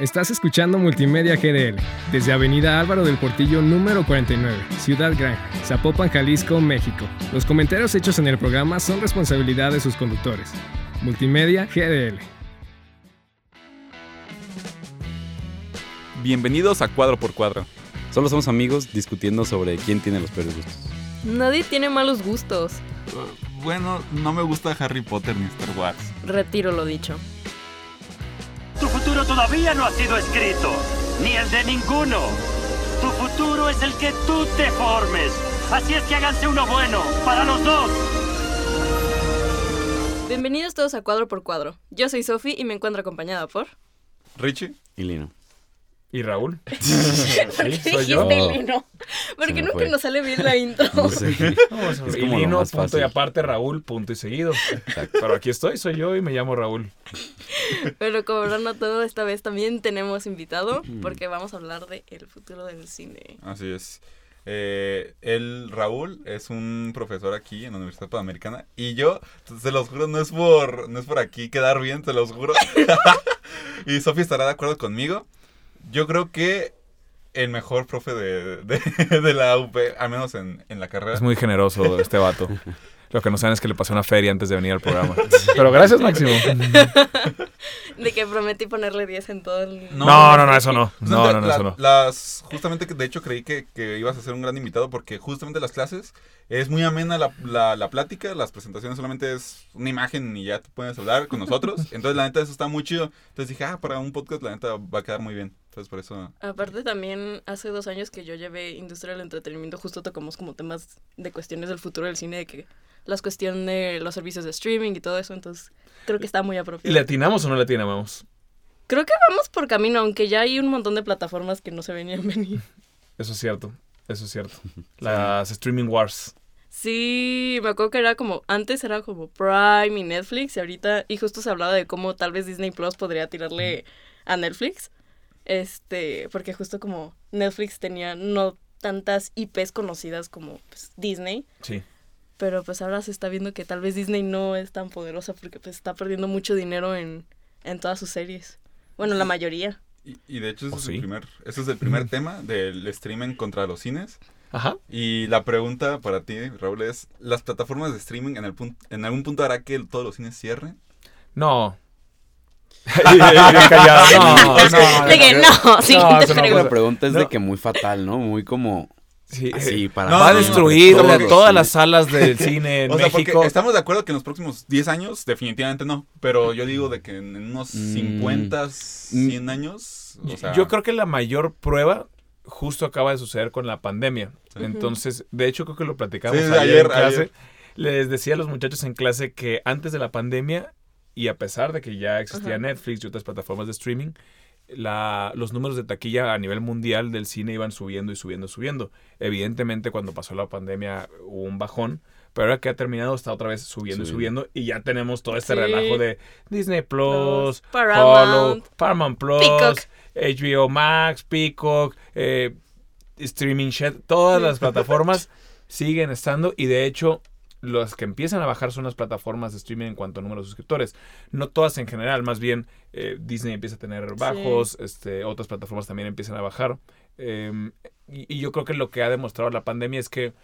[0.00, 1.74] Estás escuchando Multimedia GDL
[2.12, 7.04] desde Avenida Álvaro del Portillo número 49, Ciudad Gran, Zapopan, Jalisco, México.
[7.32, 10.52] Los comentarios hechos en el programa son responsabilidad de sus conductores.
[11.02, 12.20] Multimedia GDL.
[16.22, 17.66] Bienvenidos a Cuadro por Cuadro.
[18.12, 20.76] Solo somos amigos discutiendo sobre quién tiene los peores gustos.
[21.24, 22.74] Nadie tiene malos gustos.
[23.64, 25.98] Bueno, no me gusta Harry Potter ni Star Wars.
[26.24, 27.16] Retiro lo dicho.
[29.18, 30.72] Futuro todavía no ha sido escrito,
[31.20, 32.20] ni el de ninguno.
[33.00, 35.32] Tu futuro es el que tú te formes.
[35.72, 37.90] Así es que háganse uno bueno, para los dos.
[40.28, 41.80] Bienvenidos todos a Cuadro por Cuadro.
[41.90, 43.66] Yo soy Sofi y me encuentro acompañada por...
[44.36, 44.74] Richie.
[44.94, 45.32] Y Lino.
[46.10, 46.58] ¿Y Raúl?
[46.64, 46.74] ¿Por
[47.68, 47.90] qué ¿Sí?
[47.90, 48.26] ¿Soy yo?
[48.26, 48.86] dijiste Lino?
[49.28, 49.88] Se Porque me nunca fue.
[49.90, 50.86] nos sale bien la intro.
[50.94, 51.36] No sé.
[51.70, 52.20] Vamos a Es ver.
[52.20, 53.00] como y Lino, punto fácil.
[53.00, 54.52] y aparte, Raúl, punto y seguido.
[54.72, 55.18] Exacto.
[55.20, 56.90] Pero aquí estoy, soy yo y me llamo Raúl.
[57.98, 62.26] Pero como habrán notado, esta vez también tenemos invitado porque vamos a hablar de el
[62.26, 63.36] futuro del cine.
[63.42, 64.00] Así es.
[64.46, 68.64] Eh, él, Raúl, es un profesor aquí en la Universidad Panamericana.
[68.76, 69.20] Y yo,
[69.60, 72.54] se los juro, no es por, no es por aquí quedar bien, se los juro.
[73.84, 75.26] y Sofía estará de acuerdo conmigo.
[75.90, 76.74] Yo creo que
[77.34, 78.80] el mejor profe de, de,
[79.20, 81.14] de la UP, al menos en, en la carrera.
[81.14, 82.48] Es muy generoso este vato.
[83.10, 85.14] Lo que no saben es que le pasé una feria antes de venir al programa.
[85.56, 86.30] Pero gracias, Máximo.
[87.96, 89.96] De que prometí ponerle 10 en todo el...
[89.96, 90.92] No, no, no, eso no.
[91.00, 91.74] No, no, no, eso no.
[91.78, 95.18] Las, justamente, que de hecho, creí que, que ibas a ser un gran invitado porque
[95.18, 96.12] justamente las clases
[96.48, 100.60] es muy amena la, la, la plática, las presentaciones solamente es una imagen y ya
[100.60, 101.80] te puedes hablar con nosotros.
[101.92, 103.12] Entonces, la neta, eso está muy chido.
[103.28, 105.54] Entonces dije, ah, para un podcast, la neta, va a quedar muy bien.
[105.66, 106.32] Entonces, por eso...
[106.40, 110.98] Aparte también hace dos años que yo llevé industria del entretenimiento, justo tocamos como temas
[111.16, 112.66] de cuestiones del futuro del cine, de que
[113.04, 115.70] las cuestiones de los servicios de streaming y todo eso, entonces
[116.06, 116.92] creo que está muy ¿Y apropiado.
[116.92, 118.24] le atinamos o no le atinamos?
[118.86, 121.92] Creo que vamos por camino, aunque ya hay un montón de plataformas que no se
[121.92, 122.60] venían venir.
[123.18, 123.72] Eso es cierto.
[124.08, 124.56] Eso es cierto.
[124.98, 126.34] Las streaming wars.
[126.70, 131.16] Sí, me acuerdo que era como, antes era como Prime y Netflix y ahorita, y
[131.16, 133.84] justo se hablaba de cómo tal vez Disney Plus podría tirarle
[134.26, 134.90] a Netflix,
[135.46, 141.82] este, porque justo como Netflix tenía no tantas IPs conocidas como pues, Disney, Sí.
[142.36, 145.58] pero pues ahora se está viendo que tal vez Disney no es tan poderosa porque
[145.58, 147.24] pues está perdiendo mucho dinero en,
[147.64, 148.58] en todas sus series.
[148.96, 149.80] Bueno, la mayoría.
[150.04, 150.94] Y, y de hecho, ese ¿Oh, es, sí?
[150.94, 154.18] el primer, ese es el primer tema del streaming contra los cines.
[154.50, 154.76] Ajá.
[154.88, 159.04] Y la pregunta para ti, Raúl, es, ¿las plataformas de streaming en, el pun- en
[159.04, 160.78] algún punto hará que todos los cines cierren?
[161.34, 161.76] No.
[163.04, 165.06] No, no.
[165.06, 166.62] De que no, siguiente eso no, pregunta.
[166.62, 167.18] La pregunta es No.
[167.20, 168.18] de que muy fatal, ¿no?
[168.18, 168.88] Muy como
[169.30, 170.08] Sí, así para...
[170.10, 170.96] No, Va a no, no, destruir
[171.28, 173.32] todas las salas del cine en o sea, México.
[173.34, 176.06] porque estamos de acuerdo que en los próximos 10 años, definitivamente no.
[176.20, 177.92] Pero yo digo de que en en unos Mm.
[177.94, 180.54] 50, 100 años, o sea...
[180.54, 182.06] Yo creo que la mayor prueba
[182.48, 184.32] justo acaba de suceder con la pandemia.
[184.56, 187.16] Entonces, de hecho, creo que lo platicamos Sí, ayer, ayer, en clase.
[187.20, 187.32] ayer.
[187.76, 190.74] Les decía a los muchachos en clase que antes de la pandemia,
[191.14, 192.58] y a pesar de que ya existía.
[192.58, 194.12] Netflix y otras plataformas de streaming,
[194.68, 198.90] la, los números de taquilla a nivel mundial del cine iban subiendo y subiendo, subiendo.
[199.18, 202.02] Evidentemente, cuando pasó la pandemia hubo un bajón,
[202.38, 204.42] pero ahora que ha terminado está otra vez subiendo y Subiendo.
[204.42, 205.58] subiendo y ya tenemos todo este Sí.
[205.58, 206.18] relajo de
[206.50, 209.78] Disney Plus, Paramount, Paramount Plus, Peacock.
[210.14, 212.54] HBO Max, Peacock, eh,
[213.16, 215.30] Streaming Shed, todas las plataformas
[215.66, 217.22] siguen estando y de hecho
[217.60, 220.46] las que empiezan a bajar son las plataformas de streaming en cuanto a número de
[220.46, 220.94] suscriptores.
[221.32, 225.88] No todas en general, más bien eh, Disney empieza a tener bajos, este, otras plataformas
[225.88, 226.78] también empiezan a bajar.
[227.16, 227.72] Eh,
[228.06, 230.34] y, y yo creo que lo que ha demostrado la pandemia es que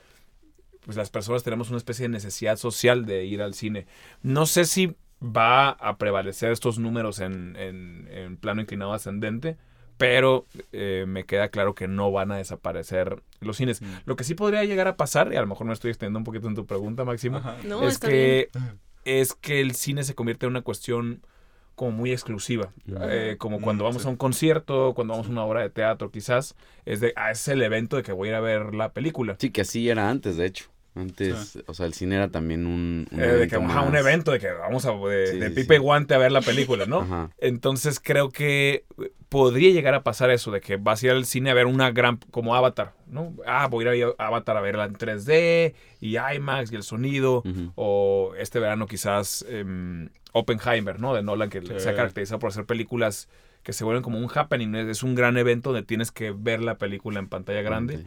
[0.85, 3.87] pues las personas tenemos una especie de necesidad social de ir al cine.
[4.23, 9.57] No sé si va a prevalecer estos números en, en- en plano inclinado ascendente,
[9.97, 13.81] pero eh, me queda claro que no van a desaparecer los cines.
[13.81, 13.87] Mm.
[14.07, 16.25] Lo que sí podría llegar a pasar, y a lo mejor me estoy extendiendo un
[16.25, 17.41] poquito en tu pregunta, Máximo.
[17.65, 18.51] No, es que
[19.05, 21.23] es que el cine se convierte en una cuestión
[21.75, 22.73] como muy exclusiva.
[23.03, 24.09] Eh, como cuando Mm, vamos sí.
[24.09, 26.55] a un concierto, cuando vamos a una obra de teatro, quizás,
[26.85, 29.37] es de, ah, es el evento de que voy a ir a ver la película.
[29.39, 30.67] Sí, que así era antes, de hecho.
[30.97, 33.97] Antes, o sea, el cine era también un, un Eh, de que evento ajá, un
[33.97, 36.41] evento de que vamos a de, Sí, de sí, pipe y guante a ver la
[36.41, 37.01] película, ¿no?
[37.01, 37.31] Ajá.
[37.39, 41.25] Entonces creo que eh, podría llegar a pasar eso, de que vas a ir al
[41.27, 43.35] cine a ver una gran, como Avatar, ¿no?
[43.45, 47.43] Ah, voy a ir a Avatar a verla en 3D y IMAX y el sonido.
[47.75, 51.13] O este verano quizás em, Oppenheimer, ¿no?
[51.13, 53.29] De Nolan, que se ha caracterizado por hacer películas
[53.65, 54.75] que se vuelven como un happening.
[54.75, 58.07] Es un gran evento donde tienes que ver la película en pantalla grande.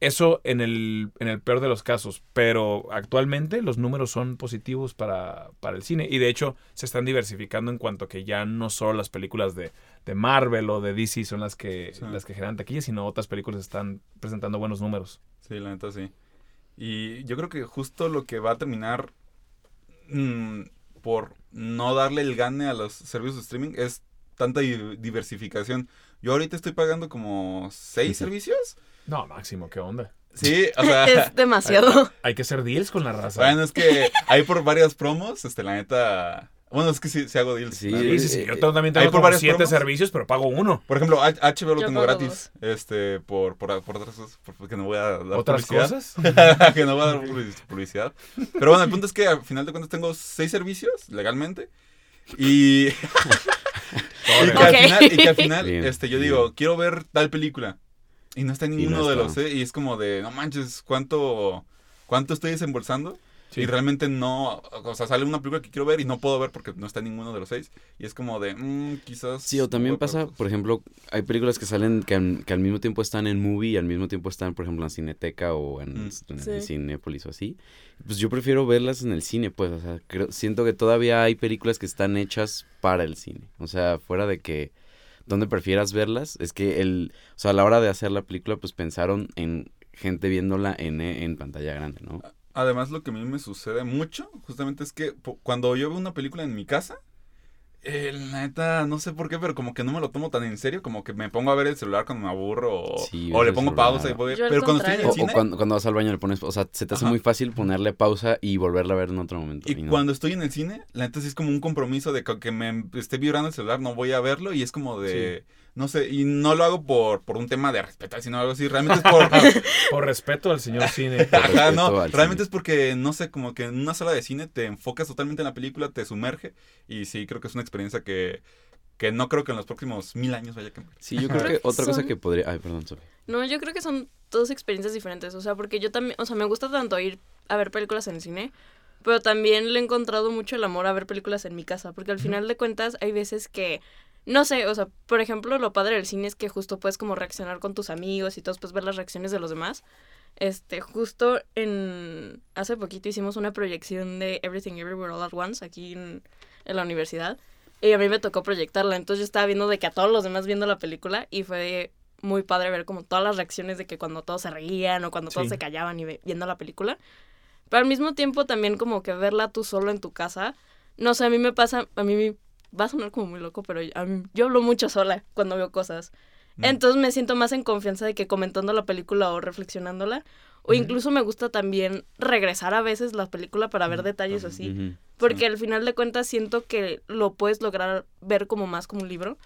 [0.00, 4.94] Eso en el, en el peor de los casos, pero actualmente los números son positivos
[4.94, 8.70] para, para el cine y de hecho se están diversificando en cuanto que ya no
[8.70, 9.72] solo las películas de,
[10.06, 12.04] de Marvel o de DC son las que, Sí.
[12.12, 15.20] las que generan taquillas, sino otras películas están presentando buenos números.
[15.40, 16.12] Sí, la neta sí.
[16.76, 19.12] Y yo creo que justo lo que va a terminar
[20.08, 20.62] mm,
[21.02, 24.02] por no darle el gane a los servicios de streaming es
[24.36, 25.88] tanta di- diversificación.
[26.22, 28.76] Yo ahorita estoy pagando como seis servicios.
[29.08, 30.12] No, Máximo, ¿qué onda?
[30.34, 32.12] Sí, o sea, es demasiado.
[32.22, 33.40] Hay que hacer deals con la raza.
[33.40, 36.50] bueno, es que hay por varias promos, este, la neta...
[36.70, 37.74] Bueno, es que sí, sí hago deals.
[37.78, 38.44] Sí, Sí, sí, sí.
[38.44, 39.70] Yo eh, tengo- también hay tengo por varios siete promos.
[39.70, 40.82] servicios, pero pago uno.
[40.86, 44.76] Por ejemplo, H- HBO lo tengo gratis, este, por, por, por otras cosas, por- porque
[44.76, 45.88] no voy a dar ¿Otras publicidad.
[45.88, 46.14] cosas?
[46.74, 48.12] que no voy a dar public- publicidad.
[48.52, 51.70] Pero bueno, el punto es que al final de cuentas tengo seis servicios legalmente.
[52.36, 52.88] Y,
[54.44, 57.30] y que al final, y que al final, Bien, este, yo digo, quiero ver tal
[57.30, 57.78] película.
[58.38, 59.54] Y no está en ninguno no de los seis.
[59.54, 61.64] Y es como de, no manches, ¿cuánto,
[62.06, 63.18] cuánto estoy desembolsando?
[63.50, 63.62] Sí.
[63.62, 66.50] Y realmente no, o sea, sale una película que quiero ver y no puedo ver
[66.50, 67.70] porque no está en ninguno de los seis.
[67.98, 69.42] Y es como de, mm, quizás...
[69.42, 72.78] Sí, o también pasa, por ejemplo, hay películas que salen que, al- que al mismo
[72.78, 75.80] tiempo están en movie y al mismo tiempo están, por ejemplo, en la Cineteca o
[75.80, 76.10] en, Mm.
[76.28, 76.60] en Sí.
[76.60, 77.56] Cinépolis o así.
[78.06, 81.34] Pues yo prefiero verlas en el cine, pues, o sea, creo- siento que todavía hay
[81.34, 83.48] películas que están hechas para el cine.
[83.58, 84.72] O sea, fuera de que
[85.28, 88.56] donde prefieras verlas, es que el, o sea, a la hora de hacer la película,
[88.56, 92.22] pues pensaron en gente viéndola en, en pantalla grande, ¿no?
[92.54, 96.14] Además, lo que a mí me sucede mucho, justamente es que cuando yo veo una
[96.14, 96.98] película en mi casa,
[97.82, 100.42] eh, la neta, no sé por qué, pero como que no me lo tomo tan
[100.44, 103.30] en serio, como que me pongo a ver el celular cuando me aburro o, Sí,
[103.32, 103.74] o ves le pongo celular.
[103.92, 105.08] pausa y Pero cuando estoy en el O, contrario.
[105.08, 107.10] o cine, cuando, cuando vas al baño le pones, o sea, se te hace Ajá.
[107.10, 109.70] muy fácil ponerle pausa y volverla a ver en otro momento.
[109.70, 109.90] y y no.
[109.90, 112.50] cuando estoy en el cine, la neta sí es como un compromiso de que, que
[112.52, 115.44] me esté vibrando el celular, no voy a verlo y es como de,
[115.78, 118.66] no sé, y no lo hago por, por un tema de respetar, sino algo así,
[118.66, 119.28] realmente es por...
[119.90, 121.28] Por respeto al señor cine.
[121.32, 122.42] Ajá, no, al realmente cine.
[122.42, 125.46] es porque, no sé, como que en una sala de cine te enfocas totalmente en
[125.46, 126.52] la película, te sumerge
[126.88, 128.42] y sí, creo que es una experiencia que,
[128.96, 130.96] que no creo que en los próximos mil años vaya a cambiar.
[130.98, 132.50] Sí, yo creo que otra cosa que podría...
[132.50, 133.06] Ay, perdón, Sofía.
[133.28, 135.36] No, yo creo que son dos experiencias diferentes.
[135.36, 138.16] O sea, porque yo también, o sea, me gusta tanto ir a ver películas en
[138.16, 138.52] el cine,
[139.04, 142.10] pero también le he encontrado mucho el amor a ver películas en mi casa, porque
[142.10, 143.80] al final de cuentas hay veces que,
[144.28, 147.14] no sé, o sea, por ejemplo, lo padre del cine es que justo puedes como
[147.14, 149.84] reaccionar con tus amigos y todos puedes ver las reacciones de los demás.
[150.36, 155.94] Este, justo en, hace poquito hicimos una proyección de Everything Everywhere All at Once aquí
[155.94, 156.22] en,
[156.66, 157.38] en la universidad.
[157.80, 160.24] Y a mí me tocó proyectarla, entonces yo estaba viendo de que a todos los
[160.24, 163.96] demás viendo la película y fue muy padre ver como todas las reacciones de que
[163.96, 165.50] cuando todos se reían o cuando todos Sí.
[165.50, 166.98] se callaban y viendo la película.
[167.70, 170.54] Pero al mismo tiempo también como que verla tú solo en tu casa.
[170.96, 172.36] No sé, a mí me pasa, a mí
[172.78, 175.70] va a sonar como muy loco, pero a mí- yo hablo mucho sola cuando veo
[175.72, 176.12] cosas.
[176.56, 176.64] Mm.
[176.64, 180.24] Entonces me siento más en confianza de que comentando la película o reflexionándola.
[180.62, 184.70] O incluso me gusta también regresar a veces la película para ver detalles así.
[184.70, 184.96] Ujú.
[185.16, 189.08] Porque al final de cuentas siento que lo puedes lograr ver como más como un
[189.08, 189.38] libro.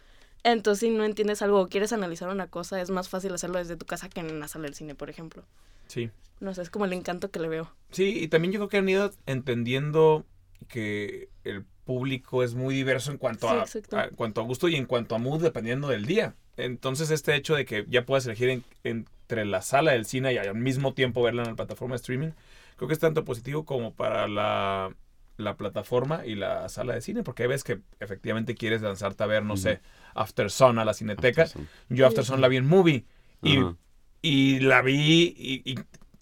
[0.42, 3.76] Entonces, si no entiendes algo o quieres analizar una cosa, es más fácil hacerlo desde
[3.76, 5.44] tu casa que en la sala del cine, por ejemplo.
[5.86, 6.10] Sí.
[6.40, 7.72] No sé, es como el encanto que le veo.
[7.92, 10.24] Sí, y también yo creo que han ido entendiendo
[10.64, 13.96] que el público es muy diverso en cuanto, Sí, a, exacto.
[13.96, 16.34] a- en cuanto a gusto y en cuanto a mood dependiendo del día.
[16.56, 20.38] Entonces este hecho de que ya puedas elegir en- entre la sala del cine y
[20.38, 22.30] al mismo tiempo verla en la plataforma de streaming,
[22.76, 24.94] creo que es tanto positivo como para la,
[25.38, 29.26] la plataforma y la sala de cine, porque hay veces que efectivamente quieres lanzarte a
[29.26, 29.80] ver, no sé,
[30.14, 31.42] After Sun a la cineteca.
[31.44, 31.68] After Sun.
[31.88, 33.04] Yo After Sun la vi en movie
[33.42, 33.58] y
[34.24, 35.74] y la vi y, y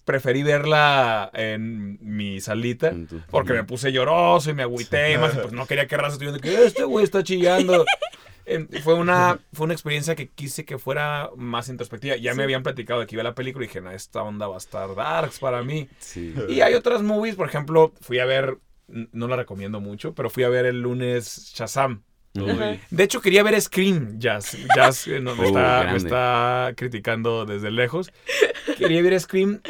[0.05, 2.93] preferí verla en mi salita
[3.29, 6.13] porque me puse lloroso y me agüité y más, y pues no quería que raza
[6.13, 7.85] estuviera de que este güey está chillando.
[8.83, 12.17] Fue una fue una experiencia que quise que fuera más introspectiva.
[12.17, 14.47] Ya me habían platicado de que iba a la película y dije, no, esta onda
[14.47, 15.87] va a estar darks para mí.
[15.99, 16.33] Sí.
[16.49, 20.43] Y hay otras movies, por ejemplo, fui a ver, no la recomiendo mucho, pero fui
[20.43, 22.03] a ver el lunes Shazam.
[22.33, 24.17] De hecho, quería ver Scream.
[24.17, 25.97] Jazz, Jazz no, me, Oh, está, me grande.
[25.97, 28.11] está criticando desde lejos.
[28.77, 29.61] Quería ver Scream,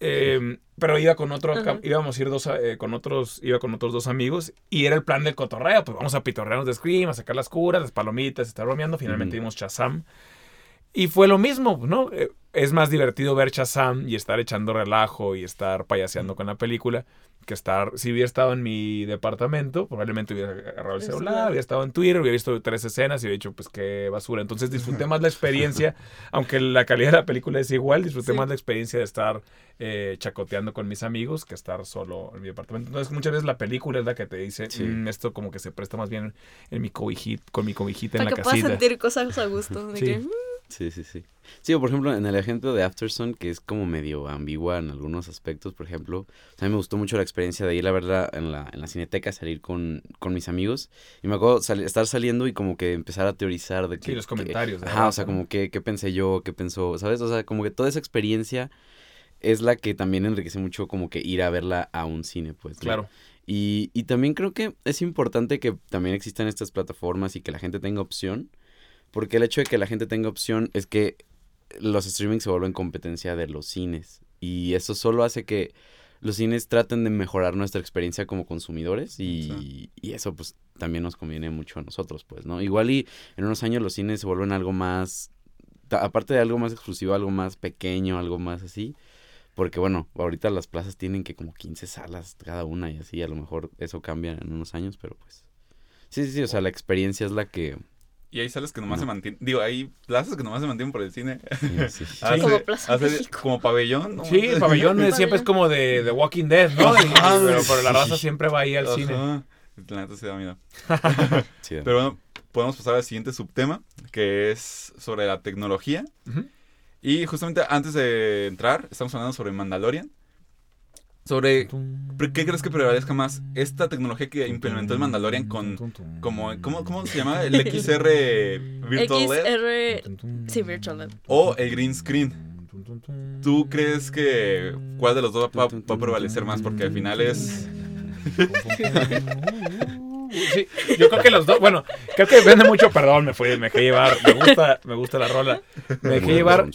[0.00, 1.78] eh, pero iba con otro, Ajá.
[1.82, 5.04] íbamos a ir dos, eh, con otros, iba con otros dos amigos y era el
[5.04, 5.84] plan del cotorreo.
[5.84, 8.98] Pues vamos a pitorrearnos de Scream, a sacar las curas, las palomitas, estar bromeando.
[8.98, 10.04] Finalmente vimos Shazam.
[10.96, 12.10] Y fue lo mismo, ¿no?
[12.12, 16.54] Eh, Es más divertido ver Shazam y estar echando relajo y estar payaseando con la
[16.54, 17.04] película
[17.44, 21.60] que estar, si hubiera estado en mi departamento, probablemente hubiera agarrado el El celular, hubiera
[21.60, 24.40] estado en Twitter, hubiera visto tres escenas y hubiera dicho, pues qué basura.
[24.40, 25.94] Entonces disfruté más la experiencia,
[26.32, 28.38] aunque la calidad de la película es igual, disfruté Sí.
[28.38, 29.42] más la experiencia de estar
[29.78, 32.88] eh, chacoteando con mis amigos que estar solo en mi departamento.
[32.88, 34.82] Entonces muchas veces la película es la que te dice, Sí.
[34.84, 36.32] "Mm, esto como que se presta más bien
[36.70, 38.68] en mi cobijita, con mi cobijita en Para la que casita.
[38.70, 39.88] sentir cosas a gusto.
[39.88, 40.04] De Sí.
[40.06, 40.28] que, mm,
[40.68, 41.24] Sí, sí, sí.
[41.62, 44.90] Sí, o por ejemplo, en el ejemplo de Afterson, que es como medio ambigua en
[44.90, 47.86] algunos aspectos, por ejemplo, o sea, a mí me gustó mucho la experiencia de ir
[47.86, 50.90] a verla en la, en la cineteca, salir con, con mis amigos,
[51.22, 54.06] y me acuerdo estar saliendo y como que empezar a teorizar de que...
[54.06, 54.82] Sí, los comentarios.
[54.82, 57.20] ajá, o sea, como que, qué pensé yo, qué pensó, ¿sabes?
[57.20, 58.70] O sea, como que toda esa experiencia
[59.40, 62.78] es la que también enriquece mucho como que ir a verla a un cine, pues.
[62.78, 62.80] ¿no?
[62.80, 63.08] Claro.
[63.46, 67.60] Y, y también creo que es importante que también existan estas plataformas y que la
[67.60, 68.50] gente tenga opción,
[69.16, 71.16] porque el hecho de que la gente tenga opción es que
[71.80, 74.20] los streaming se vuelven competencia de los cines.
[74.40, 75.72] Y eso solo hace que
[76.20, 81.16] los cines traten de mejorar nuestra experiencia como consumidores y, y eso pues también nos
[81.16, 82.60] conviene mucho a nosotros, pues, ¿no?
[82.60, 83.08] Igual y
[83.38, 85.30] en unos años los cines se vuelven algo más,
[85.88, 88.96] aparte de algo más exclusivo, algo más pequeño, algo más así.
[89.54, 93.28] Porque bueno, ahorita las plazas tienen que como 15 salas cada una y así, a
[93.28, 95.46] lo mejor eso cambia en unos años, pero pues...
[96.10, 97.78] Sí, sí, sí, o sea, la experiencia es la que...
[98.36, 99.02] Y hay salas que nomás No.
[99.02, 99.38] se mantienen.
[99.40, 101.40] Digo, hay plazas que nomás se mantienen por el cine.
[101.88, 102.04] sí, sí.
[102.20, 103.30] Hace- Como Plaza hace-.
[103.30, 104.16] Como pabellón.
[104.16, 104.24] ¿no?
[104.26, 106.92] Sí, el pabellón es- siempre es como de, de Walking Dead, ¿no?
[106.94, 109.14] Y- pero, pero la raza siempre va ahí al cine.
[109.88, 110.58] La neta se da miedo.
[111.62, 112.18] Sí, Pero bueno,
[112.52, 116.04] podemos pasar al siguiente subtema, que es sobre la tecnología.
[117.00, 120.10] Y justamente antes de entrar, estamos hablando sobre Mandalorian.
[121.26, 121.66] Sobre
[122.32, 125.76] qué crees que prevalezca más esta tecnología que implementó el Mandalorian con
[126.20, 127.42] como ¿cómo, cómo se llama?
[127.42, 130.16] El XR Virtual LED XR.
[130.46, 131.08] Sí, Virtual LED.
[131.26, 132.32] o el green screen.
[133.42, 136.62] ¿Tú crees que cuál de los dos va, va- va a prevalecer más?
[136.62, 137.68] Porque al final es
[140.52, 140.66] Sí,
[140.98, 143.82] yo creo que los dos, bueno, creo que depende mucho, perdón, me fui, me dejé
[143.82, 145.62] llevar, me gusta, me gusta la rola,
[146.02, 146.68] me dejé llevar,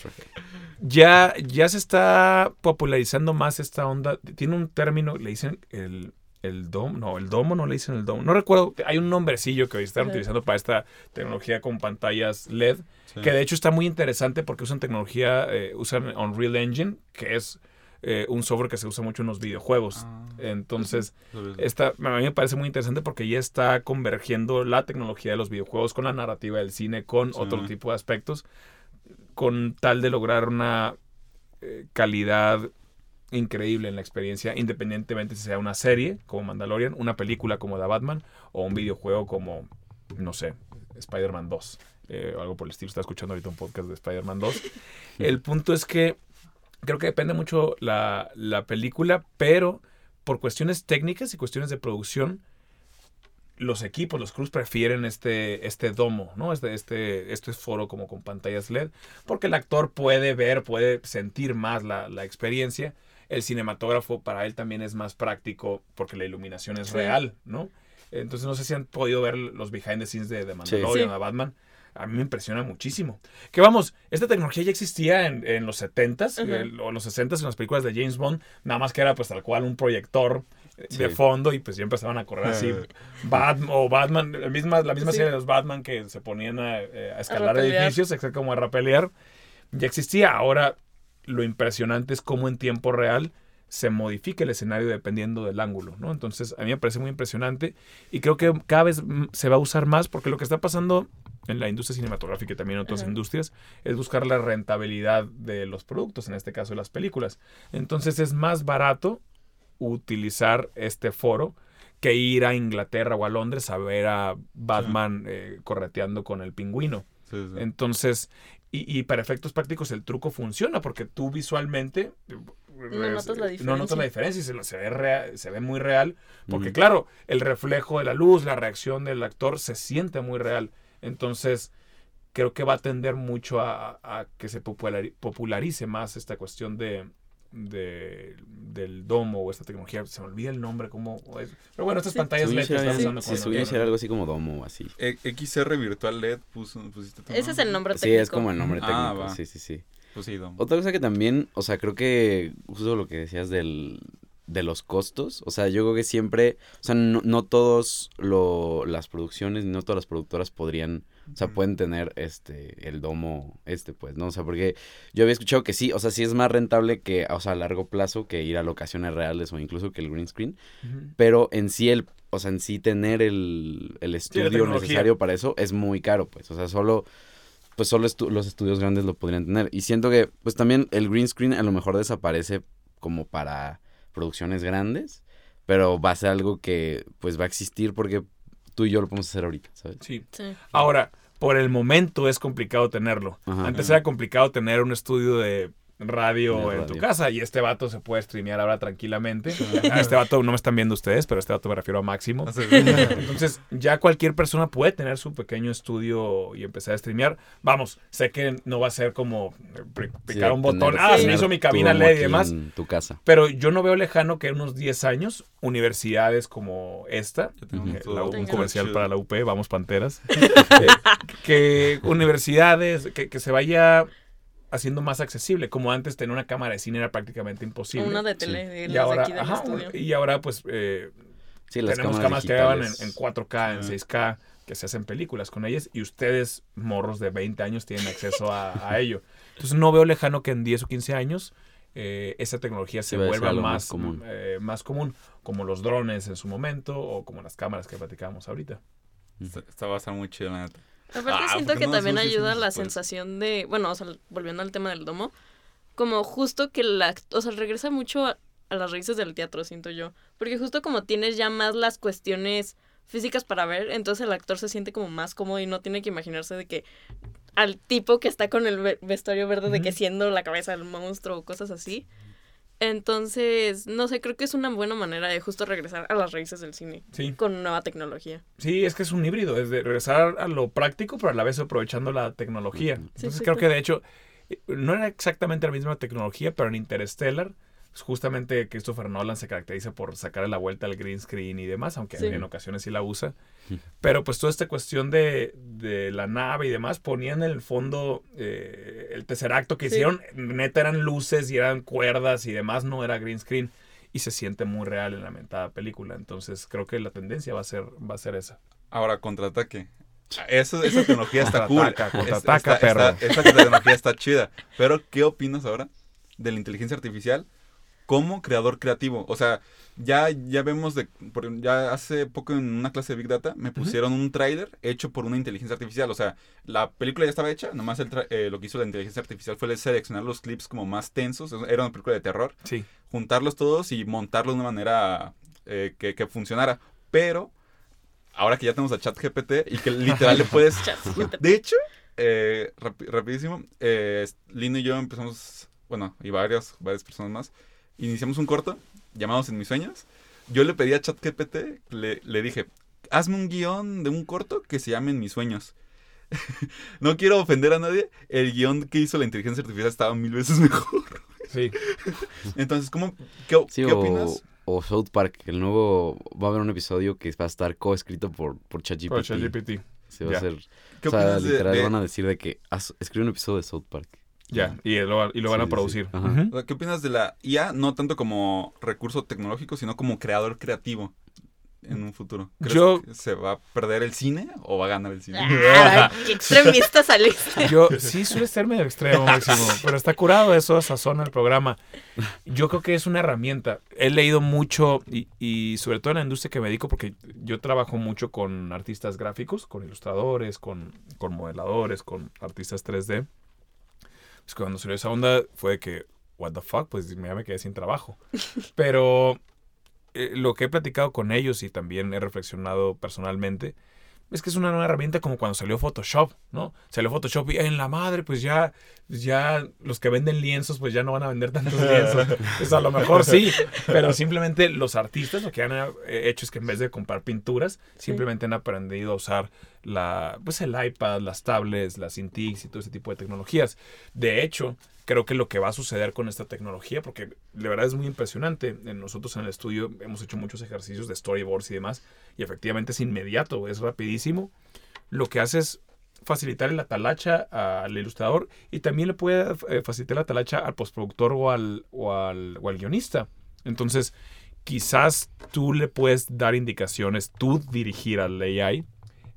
[0.81, 6.71] ya, ya se está popularizando más esta onda, tiene un término, le dicen el, el
[6.71, 9.77] domo, no, el domo no le dicen el domo, no recuerdo, hay un nombrecillo que
[9.77, 10.09] hoy están Ajá.
[10.11, 12.77] utilizando para esta tecnología con pantallas LED,
[13.13, 13.19] Sí.
[13.21, 17.59] que de hecho está muy interesante porque usan tecnología, eh, usan Unreal Engine, que es
[18.03, 20.27] eh, un software que se usa mucho en los videojuegos, Ah.
[20.39, 21.13] entonces...
[21.59, 25.49] Esta, a mí me parece muy interesante porque ya está convergiendo la tecnología de los
[25.49, 27.39] videojuegos con la narrativa del cine, con Sí.
[27.39, 28.43] otro tipo de aspectos,
[29.33, 30.95] con tal de lograr una
[31.61, 32.69] eh, calidad
[33.31, 37.85] increíble en la experiencia, independientemente si sea una serie como Mandalorian, una película como The
[37.87, 39.67] Batman o un videojuego como,
[40.17, 40.53] no sé,
[40.95, 41.79] Spider-Man 2.
[42.09, 42.89] eh, o algo por el estilo.
[42.89, 44.61] Está escuchando ahorita un podcast de Spider-Man 2.
[45.19, 46.17] El punto es que
[46.81, 49.81] creo que depende mucho la, la película, pero
[50.25, 52.41] por cuestiones técnicas y cuestiones de producción,
[53.61, 56.51] los equipos, los crews prefieren este, este domo, ¿no?
[56.51, 58.89] Este, este, este foro como con pantallas LED,
[59.25, 62.93] porque el actor puede ver, puede sentir más la, la experiencia.
[63.29, 66.95] El cinematógrafo para él también es más práctico porque la iluminación es Sí.
[66.95, 67.69] real, ¿no?
[68.11, 71.11] Entonces no sé si han podido ver los behind the scenes de, de Mandalorian, Sí.
[71.13, 71.53] de Batman.
[71.93, 73.19] A mí me impresiona muchísimo.
[73.51, 76.57] Que vamos, esta tecnología ya existía en, en los 70s Ajá.
[76.61, 79.27] el- o los 60s en las películas de James Bond, nada más que era pues
[79.27, 80.43] tal cual un proyector
[80.89, 82.87] de fondo y pues ya empezaban a correr así Eh.
[83.23, 85.17] Batman o Batman, la misma, la misma Sí.
[85.17, 87.83] serie de los Batman que se ponían a, eh, a escalar rapelear.
[87.83, 89.11] edificios, exacto como a rapelear,
[89.71, 90.31] ya existía.
[90.31, 90.75] Ahora
[91.25, 93.31] lo impresionante es cómo en tiempo real
[93.67, 96.11] se modifica el escenario dependiendo del ángulo, ¿no?
[96.11, 97.73] Entonces, a mí me parece muy impresionante
[98.11, 101.07] y creo que cada vez se va a usar más porque lo que está pasando
[101.47, 103.53] en la industria cinematográfica y también en otras industrias
[103.85, 107.39] es buscar la rentabilidad de los productos, en este caso de las películas.
[107.71, 109.21] Entonces, es más barato
[109.89, 111.55] utilizar este foro
[111.99, 116.53] que ir a Inglaterra o a Londres a ver a Batman eh, correteando con el
[116.53, 117.05] pingüino.
[117.29, 117.59] Sí, sí.
[117.59, 118.29] Entonces,
[118.71, 122.35] y, y para efectos prácticos el truco funciona porque tú visualmente eh,
[122.91, 124.05] No notas la no notas la diferencia.
[124.05, 126.15] diferencia y se, lo- se ve rea- se ve muy real
[126.49, 130.71] porque claro, el reflejo de la luz, la reacción del actor se siente muy real.
[131.01, 131.71] Entonces,
[132.33, 136.77] creo que va a tender mucho a, a que se populari- popularice más esta cuestión
[136.77, 137.09] de,
[137.51, 138.35] de-
[138.73, 140.05] del domo o esta tecnología.
[140.05, 141.49] Se me olvida el nombre, cómo es.
[141.75, 142.19] Pero bueno, estas Sí.
[142.19, 144.87] pantallas LED que sí están usando sí, sí era algo así como domo o así.
[144.97, 147.51] E- XR Virtual LED puso, pusiste tú, Ese ¿no?
[147.51, 148.21] es el nombre Sí, técnico.
[148.23, 149.19] es como el nombre Ah, técnico.
[149.29, 149.35] va.
[149.35, 149.83] sí, sí, sí.
[150.13, 150.55] Pues sí, Dom.
[150.57, 153.99] Otra cosa que también, o sea, creo que justo lo que decías del,
[154.51, 158.85] de los costos, o sea, yo creo que siempre, o sea, no, no todos lo,
[158.85, 163.93] las producciones, no todas las productoras podrían, o sea, pueden tener este, el domo este,
[163.93, 164.27] pues, ¿no?
[164.27, 164.75] O sea, porque
[165.13, 167.55] yo había escuchado que sí, o sea, sí es más rentable que, o sea, a
[167.55, 170.57] largo plazo que ir a locaciones reales o incluso que el green screen,
[171.15, 174.43] pero en sí el, o sea, en sí tener el, el estudio
[174.81, 177.05] necesario para eso es muy caro, pues, o sea, solo,
[177.77, 179.69] pues solo estu- los estudios grandes lo podrían tener.
[179.71, 182.63] Y siento que, pues también el green screen a lo mejor desaparece
[182.99, 183.79] como para
[184.11, 185.23] producciones grandes,
[185.65, 188.23] pero va a ser algo que, pues, va a existir porque
[188.75, 189.97] tú y yo lo podemos hacer ahorita, ¿sabes?
[190.01, 190.25] Sí.
[190.31, 190.55] Sí.
[190.71, 193.39] Ahora, por el momento es complicado tenerlo.
[193.45, 193.67] Ajá.
[193.67, 195.71] Antes era complicado tener un estudio de
[196.07, 199.53] radio en tu casa y este vato se puede streamear ahora tranquilamente.
[199.91, 202.45] Ah, este vato no me están viendo ustedes, pero este vato me refiero a Máximo.
[202.47, 207.37] Entonces, ya cualquier persona puede tener su pequeño estudio y empezar a streamear.
[207.61, 209.81] Vamos, sé que no va a ser como eh,
[210.25, 210.95] picar Sí, un tener- botón.
[210.99, 212.51] Ah, se me hizo mi cabina LED y demás.
[212.51, 213.19] En tu casa.
[213.23, 217.51] Pero yo no veo lejano que en unos 10 años, universidades como esta,
[218.05, 218.93] la- un comercial chido.
[218.93, 220.87] para la UP, vamos Panteras, eh,
[221.43, 224.05] que universidades, que, que se vaya
[224.71, 225.69] haciendo más accesible.
[225.69, 228.07] Como antes tener una cámara de cine era prácticamente imposible.
[228.07, 229.89] Una de tele, de y de ahora, aquí del ajá, estudio.
[229.93, 231.11] y ahora pues eh,
[231.69, 233.15] Sí, las tenemos cámaras cámaras que graban en, digitales.
[233.17, 233.93] en 4K, en Sí.
[233.93, 238.51] 6K, que se hacen películas con ellas y ustedes, morros de 20 años, tienen acceso
[238.51, 239.21] a, a ello.
[239.55, 241.53] Entonces no veo lejano que en 10 o 15 años
[241.95, 244.21] eh, esa tecnología se vuelva más, más común.
[244.25, 245.13] eh, más común,
[245.43, 248.79] como los drones en su momento o como las cámaras que platicábamos ahorita.
[249.41, 250.79] Esta esta va a estar muy chido, la neta.
[251.13, 252.73] Aparte Ah, siento ¿por qué que no también ayuda la después?
[252.75, 255.31] sensación de, bueno, o sea, volviendo al tema del domo,
[255.95, 258.37] como justo que la, o sea, regresa mucho a,
[258.69, 262.77] a las raíces del teatro, siento yo, porque justo como tienes ya más las cuestiones
[263.07, 266.09] físicas para ver, entonces el actor se siente como más cómodo y no tiene que
[266.09, 266.85] imaginarse de que
[267.55, 270.85] al tipo que está con el ve- vestuario verde de que siendo la cabeza del
[270.85, 272.07] monstruo o cosas así.
[272.81, 276.61] Entonces, no sé, creo que es una buena manera de justo regresar a las raíces
[276.61, 278.43] del cine Sí, con nueva tecnología.
[278.57, 281.43] sí, es que es un híbrido, es de regresar a lo práctico, pero a la
[281.43, 282.95] vez aprovechando la tecnología.
[282.95, 284.01] Entonces sí, creo que de hecho
[284.49, 287.53] eh, no era exactamente la misma tecnología, pero en Interstellar
[287.99, 292.17] justamente Christopher Nolan se caracteriza por sacarle la vuelta al green screen y demás, aunque
[292.17, 292.27] Sí.
[292.27, 293.33] en ocasiones sí la usa.
[293.99, 298.23] Pero pues toda esta cuestión de, de la nave y demás ponían en el fondo
[298.37, 299.95] eh, el tercer acto que Sí.
[299.95, 303.71] hicieron, neta eran luces y eran cuerdas y demás, no era green screen.
[304.13, 306.15] Y se siente muy real en la mentada película.
[306.15, 308.59] Entonces creo que la tendencia va a ser, va a ser esa.
[308.89, 309.87] Ahora, contraataque.
[310.49, 311.93] Esa tecnología está cool.
[311.93, 313.09] Contraataca, perro.
[313.21, 314.49] esa tecnología está chida.
[314.77, 315.87] Pero, ¿qué opinas ahora
[316.37, 317.45] de la inteligencia artificial
[318.11, 319.23] como creador creativo?
[319.29, 319.61] O sea,
[319.95, 321.05] ya, ya vemos de.
[321.05, 325.11] por- ya hace poco en una clase de Big Data me pusieron un tráiler hecho
[325.11, 326.11] por una inteligencia artificial.
[326.11, 328.83] O sea, la película ya estaba hecha, nomás el tra- eh, lo que hizo la
[328.85, 331.53] inteligencia artificial fue seleccionar los clips como más tensos.
[331.69, 332.83] Era una película de terror Sí.
[333.11, 335.33] juntarlos todos y montarlos de una manera
[335.65, 336.79] eh, que, que funcionara.
[337.11, 337.51] Pero,
[338.33, 340.75] ahora que ya tenemos a ChatGPT y que literal le puedes...
[341.39, 341.77] De hecho,
[342.17, 347.51] eh, rapi- rapidísimo, eh, Lino y yo empezamos, bueno, y varias, varias personas más,
[347.97, 348.77] iniciamos un corto
[349.13, 350.05] llamados En mis sueños.
[350.47, 351.55] Yo le pedí a ChatGPT,
[351.91, 352.67] le, le dije,
[353.09, 355.75] hazme un guion de un corto que se llame En mis sueños.
[356.99, 360.59] no quiero ofender a nadie, el guion que hizo la inteligencia artificial estaba mil veces
[360.59, 361.03] mejor.
[361.49, 361.71] Sí.
[362.55, 363.13] Entonces, ¿cómo,
[363.47, 364.43] qué, Sí, ¿qué o, opinas?
[364.65, 368.31] o South Park, el nuevo, va a haber un episodio que va a estar coescrito
[368.31, 369.09] por, por ChatGPT.
[369.09, 369.81] Por ChatGPT.
[370.07, 370.55] Se va a hacer,
[371.01, 372.59] ¿Qué o sea, opinas de- literal de, van a decir de que
[372.99, 374.07] escribe un episodio de South Park.
[374.51, 376.07] Ya, y lo, y lo van Sí, a sí, producir.
[376.11, 376.27] ajá.
[376.27, 376.49] Ujú.
[376.51, 380.57] o sea, ¿Qué opinas de la IA, no tanto como recurso tecnológico, sino como creador
[380.59, 381.13] creativo
[381.83, 382.51] en un futuro?
[382.59, 385.39] ¿Crees Yo- que se va a perder el cine o va a ganar el cine?
[385.39, 387.67] Ah, qué extremista saliste.
[387.69, 391.77] Yo sí suele ser medio extremo, Máximo, pero está curado eso, sazona el programa.
[392.45, 393.79] Yo creo que es una herramienta.
[393.97, 397.59] He leído mucho y, y sobre todo en la industria que me dedico, porque yo
[397.61, 403.27] trabajo mucho con artistas gráficos, con ilustradores, con, con modeladores, con artistas 3D.
[404.45, 406.05] Pues cuando salió esa onda fue de que,
[406.37, 408.17] what the fuck, pues ya me quedé sin trabajo.
[408.75, 409.39] Pero
[410.13, 413.75] eh, lo que he platicado con ellos y también he reflexionado personalmente
[414.31, 416.73] es que es una nueva herramienta como cuando salió Photoshop, ¿no?
[416.89, 418.71] Salió Photoshop y en la madre, pues ya,
[419.09, 422.27] ya los que venden lienzos, pues ya no van a vender tantos lienzos.
[422.57, 423.51] Pues a lo mejor sí,
[423.87, 425.71] pero simplemente los artistas lo que han
[426.07, 429.51] eh, hecho es que en vez de comprar pinturas, simplemente han aprendido a usar
[429.83, 433.77] la, pues el iPad, las tablets, las Cintiq y todo ese tipo de tecnologías.
[434.13, 437.85] De hecho, creo que lo que va a suceder con esta tecnología, porque de verdad
[437.85, 438.73] es muy impresionante.
[438.73, 442.03] Nosotros en el estudio hemos hecho muchos ejercicios de storyboards y demás,
[442.37, 444.51] y efectivamente es inmediato, es rapidísimo.
[445.09, 445.81] Lo que hace es
[446.23, 451.33] facilitar la talacha al ilustrador y también le puede eh, facilitar la talacha al postproductor
[451.33, 453.27] o al, o al, o al guionista.
[453.63, 454.13] Entonces,
[454.63, 458.85] quizás tú le puedes dar indicaciones, tú dirigir al AI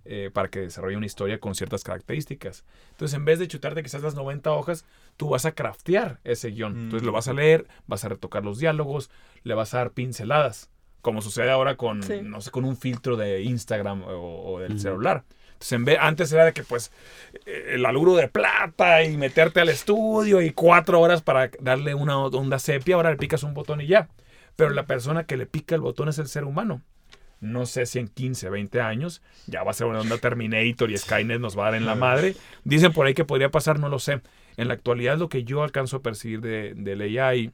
[0.05, 2.64] eh, para que desarrolle una historia con ciertas características.
[2.90, 4.85] Entonces, en vez de chutarte quizás las 90 hojas,
[5.17, 6.79] tú vas a craftear ese guion.
[6.79, 9.11] Entonces, lo vas a leer, vas a retocar los diálogos,
[9.43, 12.21] le vas a dar pinceladas, como sucede ahora con, Sí.
[12.23, 15.25] no sé, con un filtro de Instagram o, o del celular.
[15.55, 16.90] Entonces, en vez, antes era de que, pues,
[17.47, 22.19] eh, el aluro de plata y meterte al estudio y cuatro horas para darle una
[22.19, 24.09] onda sepia, ahora le picas un botón y ya.
[24.57, 26.83] Pero la persona que le pica el botón es el ser humano.
[27.44, 30.96] No sé si en 15, 20 años ya va a ser una onda Terminator y
[30.96, 32.35] Skynet nos va a dar en la madre.
[32.64, 34.22] Dicen por ahí que podría pasar, no lo sé.
[34.57, 37.52] En la actualidad lo que yo alcanzo a percibir de, del AI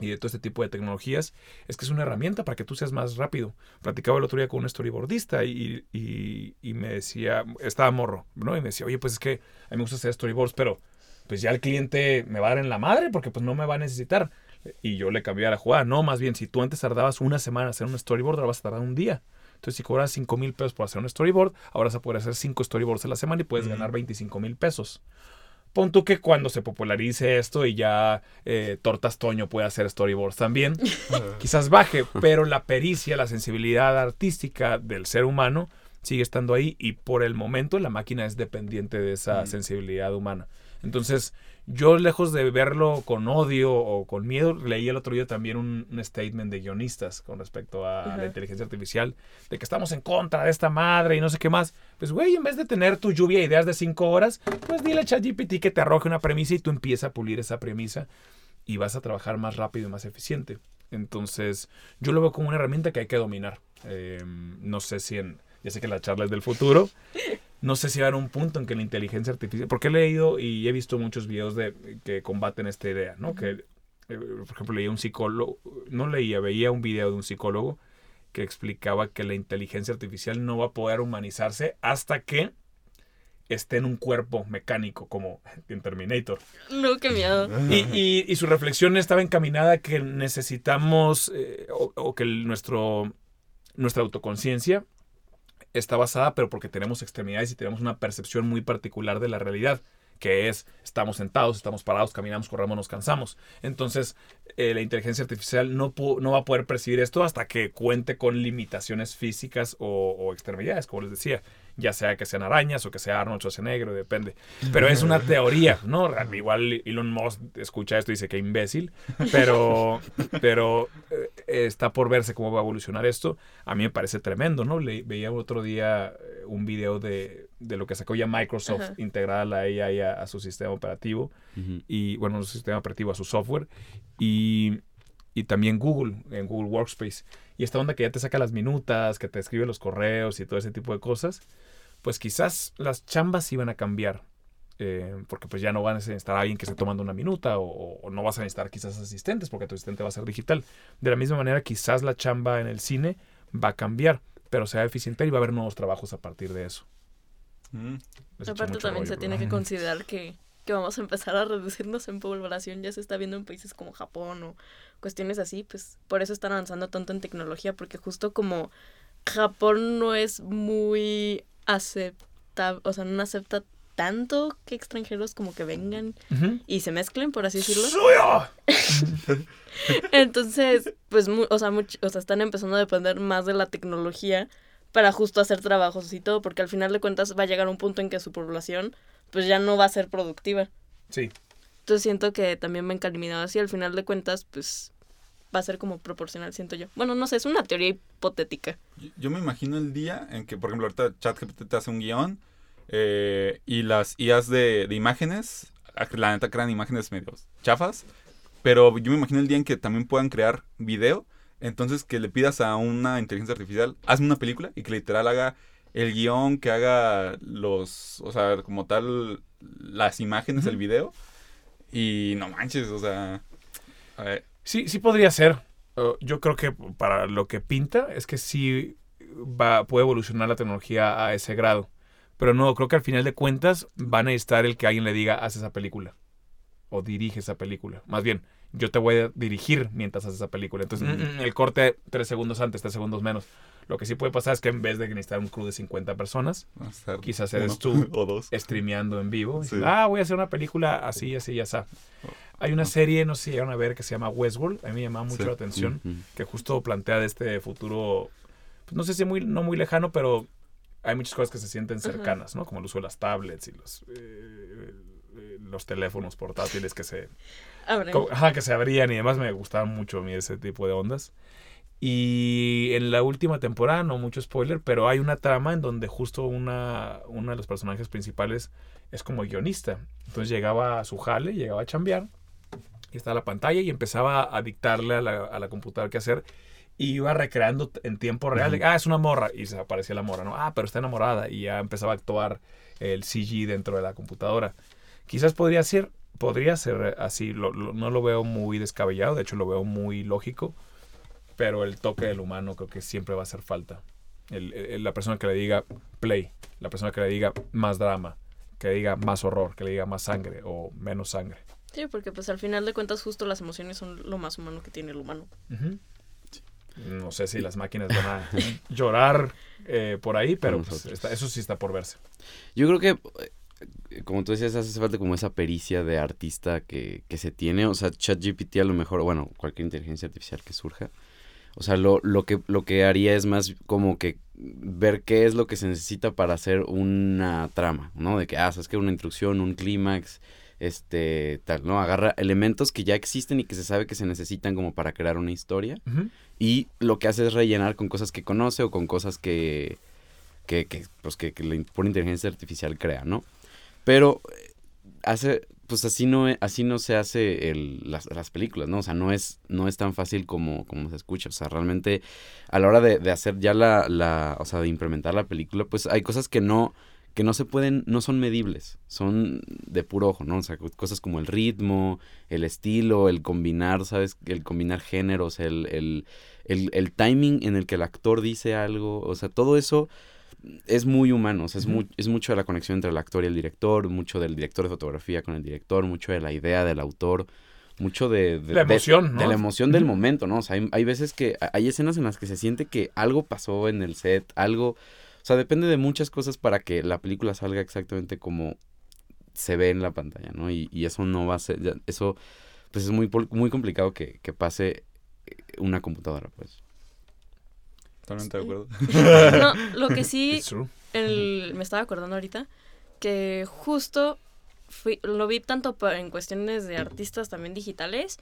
[0.00, 1.34] y de todo este tipo de tecnologías
[1.68, 3.54] es que es una herramienta para que tú seas más rápido.
[3.82, 8.56] Platicaba el otro día con un storyboardista y, y, me decía, estaba morro, ¿no?
[8.56, 10.80] Y me decía, oye, pues es que a mí me gusta hacer storyboards, pero
[11.26, 13.66] pues ya el cliente me va a dar en la madre porque pues no me
[13.66, 14.30] va a necesitar.
[14.80, 15.84] Y yo le cambié a la jugada.
[15.84, 18.60] No, más bien, si tú antes tardabas una semana en hacer un storyboard, ahora vas
[18.60, 19.22] a tardar un día.
[19.54, 22.34] Entonces, si cobras 5 mil pesos por hacer un storyboard, ahora vas a poder hacer
[22.34, 25.02] 5 storyboards a la semana y puedes ganar 25 mil pesos.
[25.72, 30.36] Pon tú que cuando se popularice esto y ya eh, Tortas Toño puede hacer storyboards
[30.36, 30.74] también,
[31.38, 35.70] quizás baje, pero la pericia, la sensibilidad artística del ser humano
[36.02, 40.48] sigue estando ahí y por el momento la máquina es dependiente de esa sensibilidad humana.
[40.82, 41.32] Entonces,
[41.66, 45.86] yo lejos de verlo con odio o con miedo, leí el otro día también un,
[45.90, 49.14] un statement de guionistas con respecto a la inteligencia artificial,
[49.48, 51.74] de que estamos en contra de esta madre y no sé qué más.
[51.98, 55.02] Pues, güey, en vez de tener tu lluvia de ideas de cinco horas, pues dile
[55.02, 58.08] a ChatGPT que te arroje una premisa y tú empiezas a pulir esa premisa
[58.64, 60.58] y vas a trabajar más rápido y más eficiente.
[60.90, 61.68] Entonces,
[62.00, 63.60] yo lo veo como una herramienta que hay que dominar.
[63.84, 65.38] Eh, no sé si en...
[65.64, 66.88] Ya sé que la charla es del futuro.
[67.62, 69.68] No sé si va a haber un punto en que la inteligencia artificial...
[69.68, 73.34] Porque he leído y he visto muchos videos de, que combaten esta idea, ¿no?
[73.34, 73.50] Que,
[74.08, 75.58] eh, por ejemplo, leía un psicólogo...
[75.88, 77.78] No leía, veía un video de un psicólogo
[78.32, 82.50] que explicaba que la inteligencia artificial no va a poder humanizarse hasta que
[83.48, 86.38] esté en un cuerpo mecánico como en Terminator.
[86.70, 87.48] No, qué miedo.
[87.70, 92.46] Y, y- y su reflexión estaba encaminada a que necesitamos, eh, o, o que el-
[92.46, 93.12] nuestro,
[93.76, 94.84] nuestra autoconciencia
[95.74, 99.80] está basada, pero porque tenemos extremidades y tenemos una percepción muy particular de la realidad,
[100.18, 103.36] que es, estamos sentados, estamos parados, caminamos, corremos, nos cansamos.
[103.60, 104.16] Entonces,
[104.56, 108.40] eh, la inteligencia artificial no, no va a poder percibir esto hasta que cuente con
[108.40, 111.42] limitaciones físicas o, o extremidades, como les decía,
[111.76, 114.34] ya sea que sean arañas o que sea Arnold Schwarzenegger, depende.
[114.72, 116.10] Pero es una teoría, ¿no?
[116.32, 118.92] Igual Elon Musk escucha esto y dice que imbécil,
[119.32, 120.00] pero,
[120.40, 123.36] pero eh, está por verse cómo va a evolucionar esto.
[123.64, 124.80] A mí me parece tremendo, ¿no?
[124.80, 128.94] Le, veía otro día eh, un video de, de lo que sacó ya Microsoft Ajá.
[128.98, 131.82] integrada la AI a, a su sistema operativo Ujú.
[131.88, 133.68] y bueno, no su sistema operativo a su software
[134.18, 134.80] y,
[135.34, 137.24] y también Google en Google Workspace
[137.56, 140.46] y esta onda que ya te saca las minutas, que te escribe los correos y
[140.46, 141.40] todo ese tipo de cosas,
[142.02, 144.24] pues quizás las chambas iban a cambiar.
[144.78, 147.58] Eh, porque pues ya no van a necesitar a alguien que esté tomando una minuta
[147.58, 150.64] o, o no vas a necesitar quizás asistentes porque tu asistente va a ser digital.
[151.00, 153.16] De la misma manera quizás la chamba en el cine
[153.52, 156.18] va a cambiar, pero se va a eficientar y va a haber nuevos trabajos a
[156.18, 156.86] partir de eso.
[157.72, 157.96] Mm.
[158.40, 162.20] Aparte también rollo, se tiene que considerar que, que vamos a empezar a reducirnos en
[162.20, 162.82] población.
[162.82, 164.56] Ya se está viendo en países como Japón o
[165.00, 165.64] cuestiones así.
[165.64, 167.72] Pues por eso están avanzando tanto en tecnología.
[167.72, 168.70] Porque justo como
[169.26, 173.64] Japón no es muy aceptable, o sea, no acepta
[174.02, 176.14] tanto que extranjeros como que vengan
[176.66, 177.84] y se mezclen, por así decirlo.
[177.88, 178.48] ¡Suyo!
[180.12, 184.48] Entonces, pues, o, sea, much- o sea, están empezando a depender más de la tecnología
[184.92, 187.78] para justo hacer trabajos y todo, porque al final de cuentas va a llegar un
[187.78, 188.94] punto en que su población,
[189.30, 190.68] pues, ya no va a ser productiva.
[191.10, 191.30] Sí,
[191.80, 194.92] Entonces siento que también va encaminado así, al final de cuentas, pues,
[195.54, 196.86] va a ser como proporcional, siento yo.
[196.96, 198.78] Bueno, no sé, es una teoría hipotética.
[198.96, 202.00] Yo- Yo me imagino el día en que, por ejemplo, ahorita ChatGPT te hace un
[202.00, 202.38] guion
[202.88, 205.72] eh, y las IAs de, de imágenes,
[206.12, 208.04] la neta crean imágenes medio chafas,
[208.62, 211.26] pero yo me imagino el día en que también puedan crear video,
[211.60, 215.56] entonces que le pidas a una inteligencia artificial, hazme una película y que literal haga
[215.94, 221.12] el guion, que haga los, o sea, como tal, las imágenes, el video,
[221.92, 223.42] y no manches, o sea...
[224.16, 225.58] a ver, Sí, sí podría ser.
[225.96, 230.56] Uh, yo creo que para lo que pinta es que sí va, puede evolucionar la
[230.56, 231.90] tecnología a ese grado.
[232.42, 235.12] Pero no, creo que al final de cuentas van a necesitar el que alguien le
[235.12, 236.16] diga, haz esa película.
[236.90, 238.02] O dirige esa película.
[238.08, 240.82] Más bien, yo te voy a dirigir mientras haces esa película.
[240.82, 241.18] Entonces, Ujú.
[241.18, 243.46] mm, mm, el corte tres segundos antes, tres segundos menos.
[243.86, 246.16] Lo que sí puede pasar es que en vez de necesitar un crew de 50
[246.16, 248.08] personas, estar Quizás eres tú.
[248.12, 248.48] o dos.
[248.52, 249.62] streameando en vivo.
[249.62, 249.80] Sí.
[249.84, 251.86] Ah, voy a hacer una película así, así, ya está.
[252.58, 254.84] Hay una serie, no sé si llegaron a ver, que se llama Westworld.
[254.84, 255.44] A mí me llama mucho Sí.
[255.44, 256.00] la atención.
[256.34, 258.30] Que justo plantea de este futuro,
[258.86, 260.48] pues, no sé si muy, no muy lejano, pero
[261.02, 262.64] hay muchas cosas que se sienten cercanas, ¿no?
[262.64, 264.94] Como el uso de las tablets y los, eh,
[265.36, 267.28] eh, los teléfonos portátiles que se,
[268.12, 269.38] como- ajá, que se abrían y demás.
[269.38, 271.32] Me gustaban mucho a mí ese tipo de ondas.
[272.00, 276.42] Y en la última temporada, no mucho spoiler, pero hay una trama en donde justo
[276.44, 278.70] una, uno de los personajes principales
[279.12, 280.00] es como guionista.
[280.26, 282.26] Entonces llegaba a su jale, llegaba a chambear,
[283.12, 286.42] y estaba la pantalla y empezaba a dictarle a la, a la computadora qué hacer.
[286.98, 288.70] Y iba recreando en tiempo real.
[288.70, 289.50] de, ah, es una morra.
[289.54, 290.56] Y se aparecía la morra, ¿no?
[290.56, 291.48] Ah, pero está enamorada.
[291.48, 292.60] Y ya empezaba a actuar
[293.00, 294.74] el CG dentro de la computadora.
[295.26, 297.52] Quizás podría ser, podría ser así.
[297.52, 299.34] lo- lo- no lo veo muy descabellado.
[299.34, 300.74] De hecho, lo veo muy lógico.
[301.56, 304.00] Pero el toque del humano creo que siempre va a hacer falta.
[304.50, 305.84] El- el- la persona que le diga
[306.20, 306.50] play.
[306.80, 308.36] La persona que le diga más drama.
[308.78, 309.74] Que le diga más horror.
[309.76, 311.58] Que le diga más sangre o menos sangre.
[311.92, 314.90] Sí, porque pues al final de cuentas justo las emociones son lo más humano que
[314.90, 315.46] tiene el humano.
[315.70, 315.98] Ujú.
[317.08, 318.50] No sé si las máquinas van a
[318.90, 319.52] llorar
[319.86, 322.18] eh, por ahí, pero pues, está- eso sí está por verse.
[322.76, 323.18] Yo creo que,
[324.10, 327.86] eh, como tú decías, hace falta como esa pericia de artista que, que se tiene.
[327.86, 331.10] O sea, ChatGPT a lo mejor, bueno, cualquier inteligencia artificial que surja.
[331.74, 335.54] O sea, lo, lo, que, lo que haría es más como que ver qué es
[335.54, 338.38] lo que se necesita para hacer una trama, ¿no?
[338.38, 340.40] De que, ah, sabes que una introducción, un clímax,
[340.80, 342.00] este, tal, ¿no?
[342.00, 345.38] Agarra elementos que ya existen y que se sabe que se necesitan como para crear
[345.38, 345.96] una historia.
[346.62, 349.98] Y lo que hace es rellenar con cosas que conoce o con cosas que,
[350.66, 353.44] que, que, pues que, que la por inteligencia artificial crea, ¿no?
[354.04, 354.72] Pero eh,
[355.24, 358.98] hace, pues así no, e- así no se hace el, las, las películas, ¿no?
[358.98, 361.48] O sea, no es, no es tan fácil como, como se escucha.
[361.50, 362.22] O sea, realmente
[362.70, 365.84] a la hora de, de hacer ya la, la, o sea, de implementar la película,
[365.84, 366.94] pues hay cosas que no,
[367.34, 370.58] que no se pueden, no son medibles, son de puro ojo, ¿no?
[370.58, 372.20] O sea, co- cosas como el ritmo,
[372.50, 374.36] el estilo, el combinar, ¿sabes?
[374.46, 376.26] El combinar géneros, el, el,
[376.64, 380.08] el, el timing en el que el actor dice algo, o sea, todo eso
[380.86, 381.94] es muy humano, o sea, es, Ujú.
[381.94, 384.84] mu- es mucho de la conexión entre el actor y el director, mucho del director
[384.84, 387.46] de fotografía con el director, mucho de la idea del autor,
[387.98, 388.58] mucho de...
[388.60, 389.40] de- La de- emoción, ¿no?
[389.40, 390.58] De la emoción del momento, ¿no?
[390.58, 393.44] O sea, hay, hay veces que, hay escenas en las que se siente que algo
[393.44, 394.90] pasó en el set, algo...
[394.90, 398.76] O sea, depende de muchas cosas para que la película salga exactamente como
[399.54, 400.70] se ve en la pantalla, ¿no?
[400.70, 402.36] Y, y eso no va a ser, eso
[402.90, 405.04] pues es muy, muy complicado que, que pase
[405.78, 406.78] una computadora, pues.
[408.22, 408.86] Totalmente de acuerdo.
[409.60, 410.62] No, lo que sí
[411.12, 412.66] el- me estaba acordando ahorita
[413.20, 414.38] que justo
[414.88, 418.38] fui- lo vi tanto en cuestiones de artistas también digitales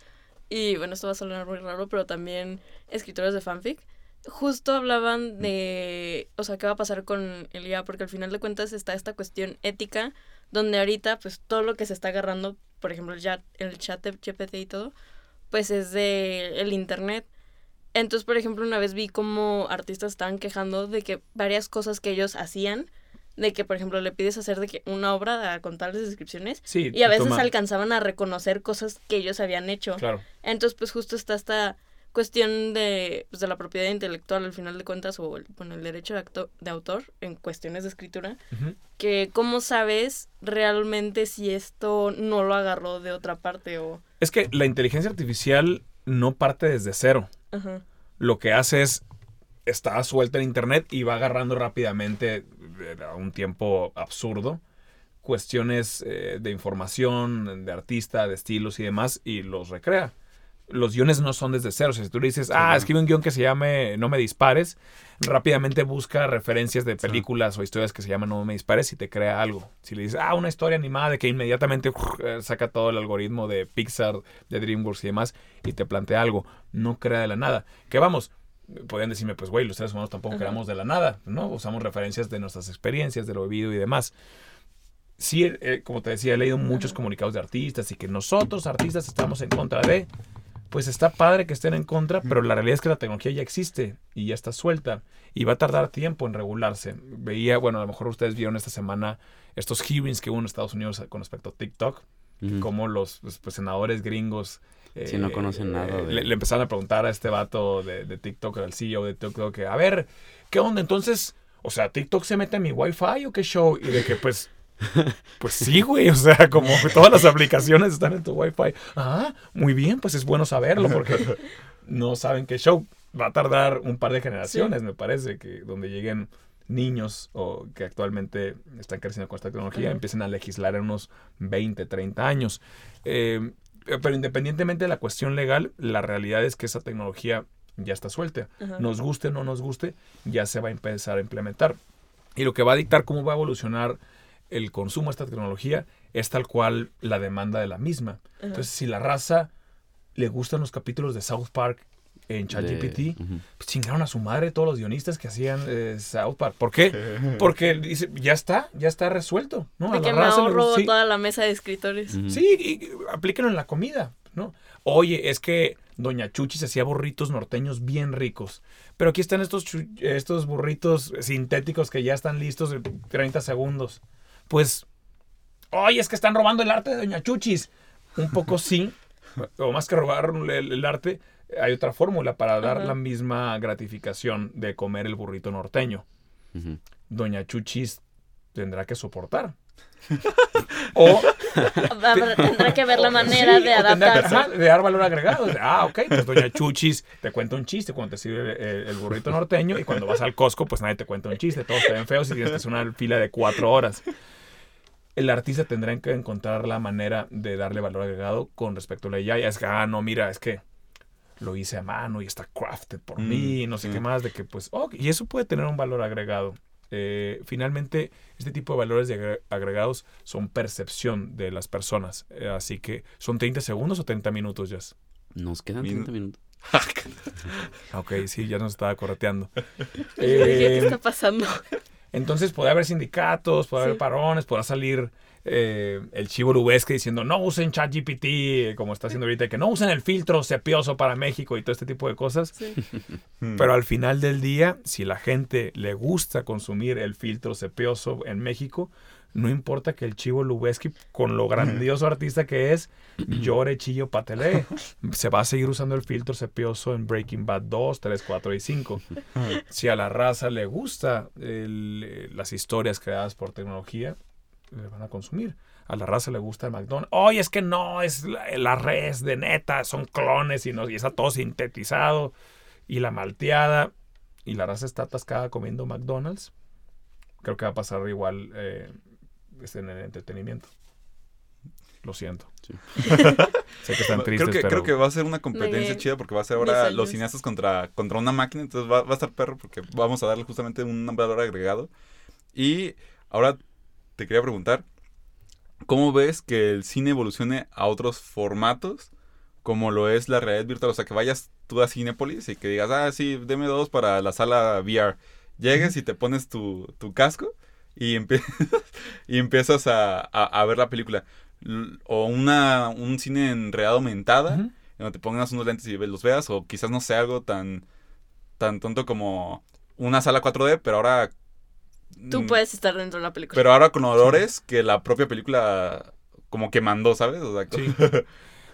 [0.48, 3.80] y bueno, esto va a sonar muy raro, pero también escritores de fanfic.
[4.26, 8.30] Justo hablaban de, o sea, qué va a pasar con el IA, porque al final
[8.30, 10.12] de cuentas está esta cuestión ética,
[10.50, 14.02] donde ahorita pues todo lo que se está agarrando, por ejemplo, el chat, el chat
[14.02, 14.92] de GPT y todo,
[15.50, 17.26] pues es de el internet.
[17.92, 22.10] Entonces, por ejemplo, una vez vi como artistas estaban quejando de que varias cosas que
[22.10, 22.88] ellos hacían,
[23.36, 26.62] de que, por ejemplo, le pides hacer de que una obra a- con tales descripciones,
[26.64, 29.96] Sí, y a veces toma- alcanzaban a reconocer cosas que ellos habían hecho.
[29.96, 30.20] Claro.
[30.42, 31.76] Entonces, pues justo está esta
[32.12, 35.82] cuestión de, pues, de la propiedad intelectual, al final de cuentas, o el, bueno, el
[35.82, 38.36] derecho de, acto- de autor en cuestiones de escritura,
[38.98, 44.02] que cómo sabes realmente si esto no lo agarró de otra parte o...
[44.20, 47.28] Es que la inteligencia artificial no parte desde cero.
[48.18, 49.02] Lo que hace es
[49.66, 52.44] está suelta en internet y va agarrando rápidamente
[52.80, 54.60] eh, a un tiempo absurdo
[55.20, 60.12] cuestiones eh, de información, de artista, de estilos y demás y los recrea.
[60.72, 61.90] Los guiones no son desde cero.
[61.90, 64.18] O sea, si tú le dices, ah, escribe un guion que se llame No me
[64.18, 64.78] dispares,
[65.20, 69.08] rápidamente busca referencias de películas o historias que se llaman No me dispares y te
[69.08, 69.68] crea algo.
[69.82, 71.90] Si le dices, ah, una historia animada de que inmediatamente
[72.24, 74.16] eh, saca todo el algoritmo de Pixar,
[74.48, 77.64] de DreamWorks y demás y te plantea algo, no crea de la nada.
[77.88, 78.30] Que vamos,
[78.86, 80.44] podrían decirme, pues güey, los seres humanos tampoco Ajá.
[80.44, 81.48] creamos de la nada, ¿no?
[81.48, 84.12] Usamos referencias de nuestras experiencias, de lo vivido y demás.
[85.20, 89.06] Sí, eh, como te decía, he leído muchos comunicados de artistas y que nosotros, artistas,
[89.06, 90.06] estamos en contra de.
[90.70, 93.42] Pues está padre que estén en contra, pero la realidad es que la tecnología ya
[93.42, 95.02] existe y ya está suelta
[95.34, 96.94] y va a tardar tiempo en regularse.
[97.02, 99.18] Veía, bueno, a lo mejor ustedes vieron esta semana
[99.56, 102.02] estos hearings que hubo en Estados Unidos con respecto a TikTok,
[102.60, 104.60] como los pues, pues, senadores gringos.
[105.06, 108.16] Sí, no conocen nada de- Le, le empezaron a preguntar a este vato de, de
[108.16, 110.06] TikTok, al CEO de TikTok, que, a ver,
[110.50, 110.80] ¿qué onda?
[110.80, 113.76] Entonces, o sea, ¿TikTok se mete a mi Wi-Fi o qué show?
[113.76, 114.50] Y de que, pues,
[115.38, 118.74] pues sí, güey, o sea, como que todas las aplicaciones están en tu Wi-Fi.
[118.96, 121.16] Ah, muy bien, pues es bueno saberlo porque
[121.86, 122.86] no saben qué show.
[123.18, 126.28] Va a tardar un par de generaciones, me parece, que donde lleguen
[126.68, 131.84] niños o que actualmente están creciendo con esta tecnología empiecen a legislar en unos 20,
[131.84, 132.60] 30 años.
[133.04, 133.50] Eh,
[133.84, 137.44] pero independientemente de la cuestión legal, la realidad es que esa tecnología
[137.76, 138.48] ya está suelta.
[138.78, 141.76] Nos guste o no nos guste, ya se va a empezar a implementar.
[142.36, 143.98] Y lo que va a dictar cómo va a evolucionar
[144.50, 148.20] el consumo de esta tecnología es tal cual la demanda de la misma.
[148.40, 149.50] Entonces, si la raza
[150.14, 151.86] le gustan los capítulos de South Park
[152.28, 153.14] en ChatGPT, De-
[153.58, 156.54] pues chingaron a su madre todos los guionistas que hacían eh, South Park.
[156.58, 156.92] ¿Por qué?
[157.38, 159.66] Porque dice, ya está, ya está resuelto.
[159.78, 159.88] ¿no?
[159.88, 160.84] A De la que me raza le ahorro sí.
[160.84, 162.12] toda la mesa de escritores.
[162.28, 164.52] Sí, y, y aplíquenlo en la comida, ¿no?
[164.84, 168.62] Oye, es que Doña Chuchis hacía burritos norteños bien ricos.
[168.96, 169.64] Pero aquí están estos,
[170.00, 174.00] estos burritos sintéticos que ya están listos en 30 segundos.
[174.50, 174.84] Pues,
[175.70, 177.70] oye, es que están robando el arte de Doña Chuchis.
[178.16, 178.92] Un poco sí,
[179.58, 181.20] o más que robar el, el arte,
[181.62, 186.04] hay otra fórmula para dar la misma gratificación de comer el burrito norteño.
[187.08, 188.02] Doña Chuchis
[188.52, 189.54] tendrá que soportar.
[190.94, 191.20] o
[192.36, 194.58] Tendrá que ver la manera Sí, de o tendrá que- adaptarse.
[194.58, 195.46] de dar valor agregado.
[195.60, 199.30] Ah, ok, pues Doña Chuchis te cuenta un chiste cuando te sirve el, el burrito
[199.30, 201.62] norteño y cuando vas al Costco, pues nadie te cuenta un chiste.
[201.62, 204.02] Todos te ven feos y tienes que hacer una fila de cuatro horas.
[205.20, 209.20] El artista tendrá que encontrar la manera de darle valor agregado con respecto a la
[209.20, 209.36] IA.
[209.38, 210.62] Es que, ah, no, mira, es que
[211.40, 213.94] lo hice a mano y está crafted por Mm, mí, no sé sí.
[213.94, 216.54] qué más, de que pues, ok, y eso puede tener un valor agregado.
[216.90, 222.26] Eh, finalmente, este tipo de valores de agre- agregados son percepción de las personas.
[222.30, 224.96] Eh, así que, ¿son 30 segundos o 30 minutos, Jess?
[225.34, 226.40] Nos quedan Min- 30 minutos.
[227.92, 229.50] Ok, sí, ya nos estaba correteando.
[230.18, 231.46] Dije, ¿qué Eh, está pasando?
[232.12, 233.98] Entonces puede haber sindicatos, puede haber Sí.
[233.98, 235.10] parones, podrá salir
[235.46, 239.68] eh, el chivo Lubezki diciendo no usen ChatGPT, eh, como está haciendo ahorita, que no
[239.68, 242.52] usen el filtro sepioso para México y todo este tipo de cosas.
[242.54, 242.74] Sí.
[243.42, 243.56] Mm.
[243.56, 248.38] Pero al final del día, si la gente le gusta consumir el filtro sepioso en
[248.38, 248.90] México,
[249.32, 254.66] no importa que el chivo Lubeski, con lo grandioso artista que es, llore, chillo, patelee.
[255.12, 258.60] Se va a seguir usando el filtro sepioso en Breaking Bad 2, 3, 4 y
[258.60, 259.02] 5.
[259.68, 264.16] Si a la raza le gusta el, eh, las historias creadas por tecnología,
[264.70, 265.56] le van a consumir.
[265.86, 267.08] A la raza le gusta el McDonald's.
[267.10, 270.94] Oye, es que no, es la, la res de neta, son clones y, no, y
[270.94, 272.32] está todo sintetizado.
[272.86, 273.92] Y la malteada.
[274.44, 276.52] Y la raza está atascada comiendo McDonald's.
[277.42, 278.92] Creo que va a pasar igual eh,
[279.62, 280.68] este, en el entretenimiento.
[282.02, 282.46] Lo siento.
[282.62, 282.74] Sí.
[283.82, 284.68] sé que están creo tristes, que, pero...
[284.68, 287.42] creo que va a ser una competencia chida porque va a ser ahora los cineastas
[287.42, 288.62] contra, contra una máquina.
[288.62, 291.90] Entonces va, va a estar perro porque vamos a darle justamente un valor agregado.
[292.54, 292.94] Y
[293.28, 293.58] ahora
[294.16, 294.84] te quería preguntar,
[295.86, 299.10] ¿cómo ves que el cine evolucione a otros formatos
[299.62, 300.90] como lo es la realidad virtual?
[300.90, 304.22] O sea, que vayas tú a Cinepolis y que digas, ah, sí, deme dos para
[304.22, 305.16] la sala VR.
[305.58, 307.54] Llegues y te pones tu, tu casco
[307.96, 308.42] y, empie-
[309.26, 311.24] y empiezas a, a- a ver la película.
[311.64, 315.96] L- O una, un cine en realidad aumentada, en donde te pongas unos lentes y
[315.96, 317.84] los veas, o quizás no sea algo tan,
[318.58, 319.64] tan tonto como
[319.96, 321.30] una sala 4D, pero ahora...
[322.30, 323.56] Tú mm, puedes estar dentro de la película.
[323.56, 326.12] Pero ahora con olores que la propia película
[326.48, 327.40] como que mandó, ¿sabes?
[327.42, 327.94] O sea, Sí.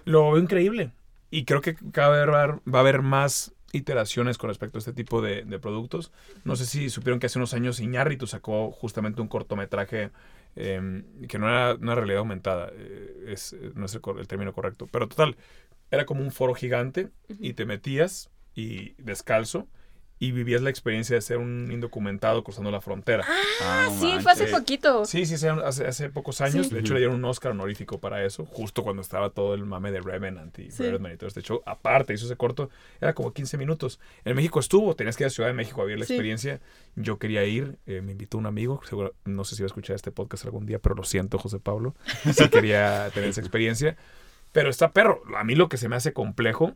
[0.04, 0.92] Lo veo increíble.
[1.30, 4.78] Y creo que cada vez va a haber, va a haber más iteraciones con respecto
[4.78, 6.12] a este tipo de, de productos.
[6.44, 10.10] No sé si supieron que hace unos años Iñárritu sacó justamente un cortometraje
[10.56, 12.70] eh, que no era una realidad aumentada.
[12.72, 14.88] eh, es, no es el término correcto.
[14.90, 15.36] Pero total,
[15.90, 19.68] era como un foro gigante y te metías y descalzo
[20.18, 23.24] y vivías la experiencia de ser un indocumentado cruzando la frontera.
[23.60, 25.04] Ah, no sí, fue hace poquito.
[25.04, 26.68] Sí, sí, hace, hace pocos años.
[26.68, 26.74] Sí.
[26.74, 29.92] De hecho, le dieron un Oscar honorífico para eso, justo cuando estaba todo el mame
[29.92, 30.82] de Revenant y Sí.
[30.84, 31.60] Birdman y todo este show.
[31.66, 34.00] Aparte, hizo ese corto, era como 15 minutos.
[34.24, 36.14] En México estuvo, tenías que ir a Ciudad de México a vivir la Sí.
[36.14, 36.60] experiencia.
[36.94, 39.96] Yo quería ir, eh, me invitó un amigo, seguro, no sé si va a escuchar
[39.96, 41.94] este podcast algún día, pero lo siento, José Pablo.
[42.32, 43.96] Sí quería tener esa experiencia.
[44.52, 45.22] Pero está perro.
[45.36, 46.72] A mí lo que se me hace complejo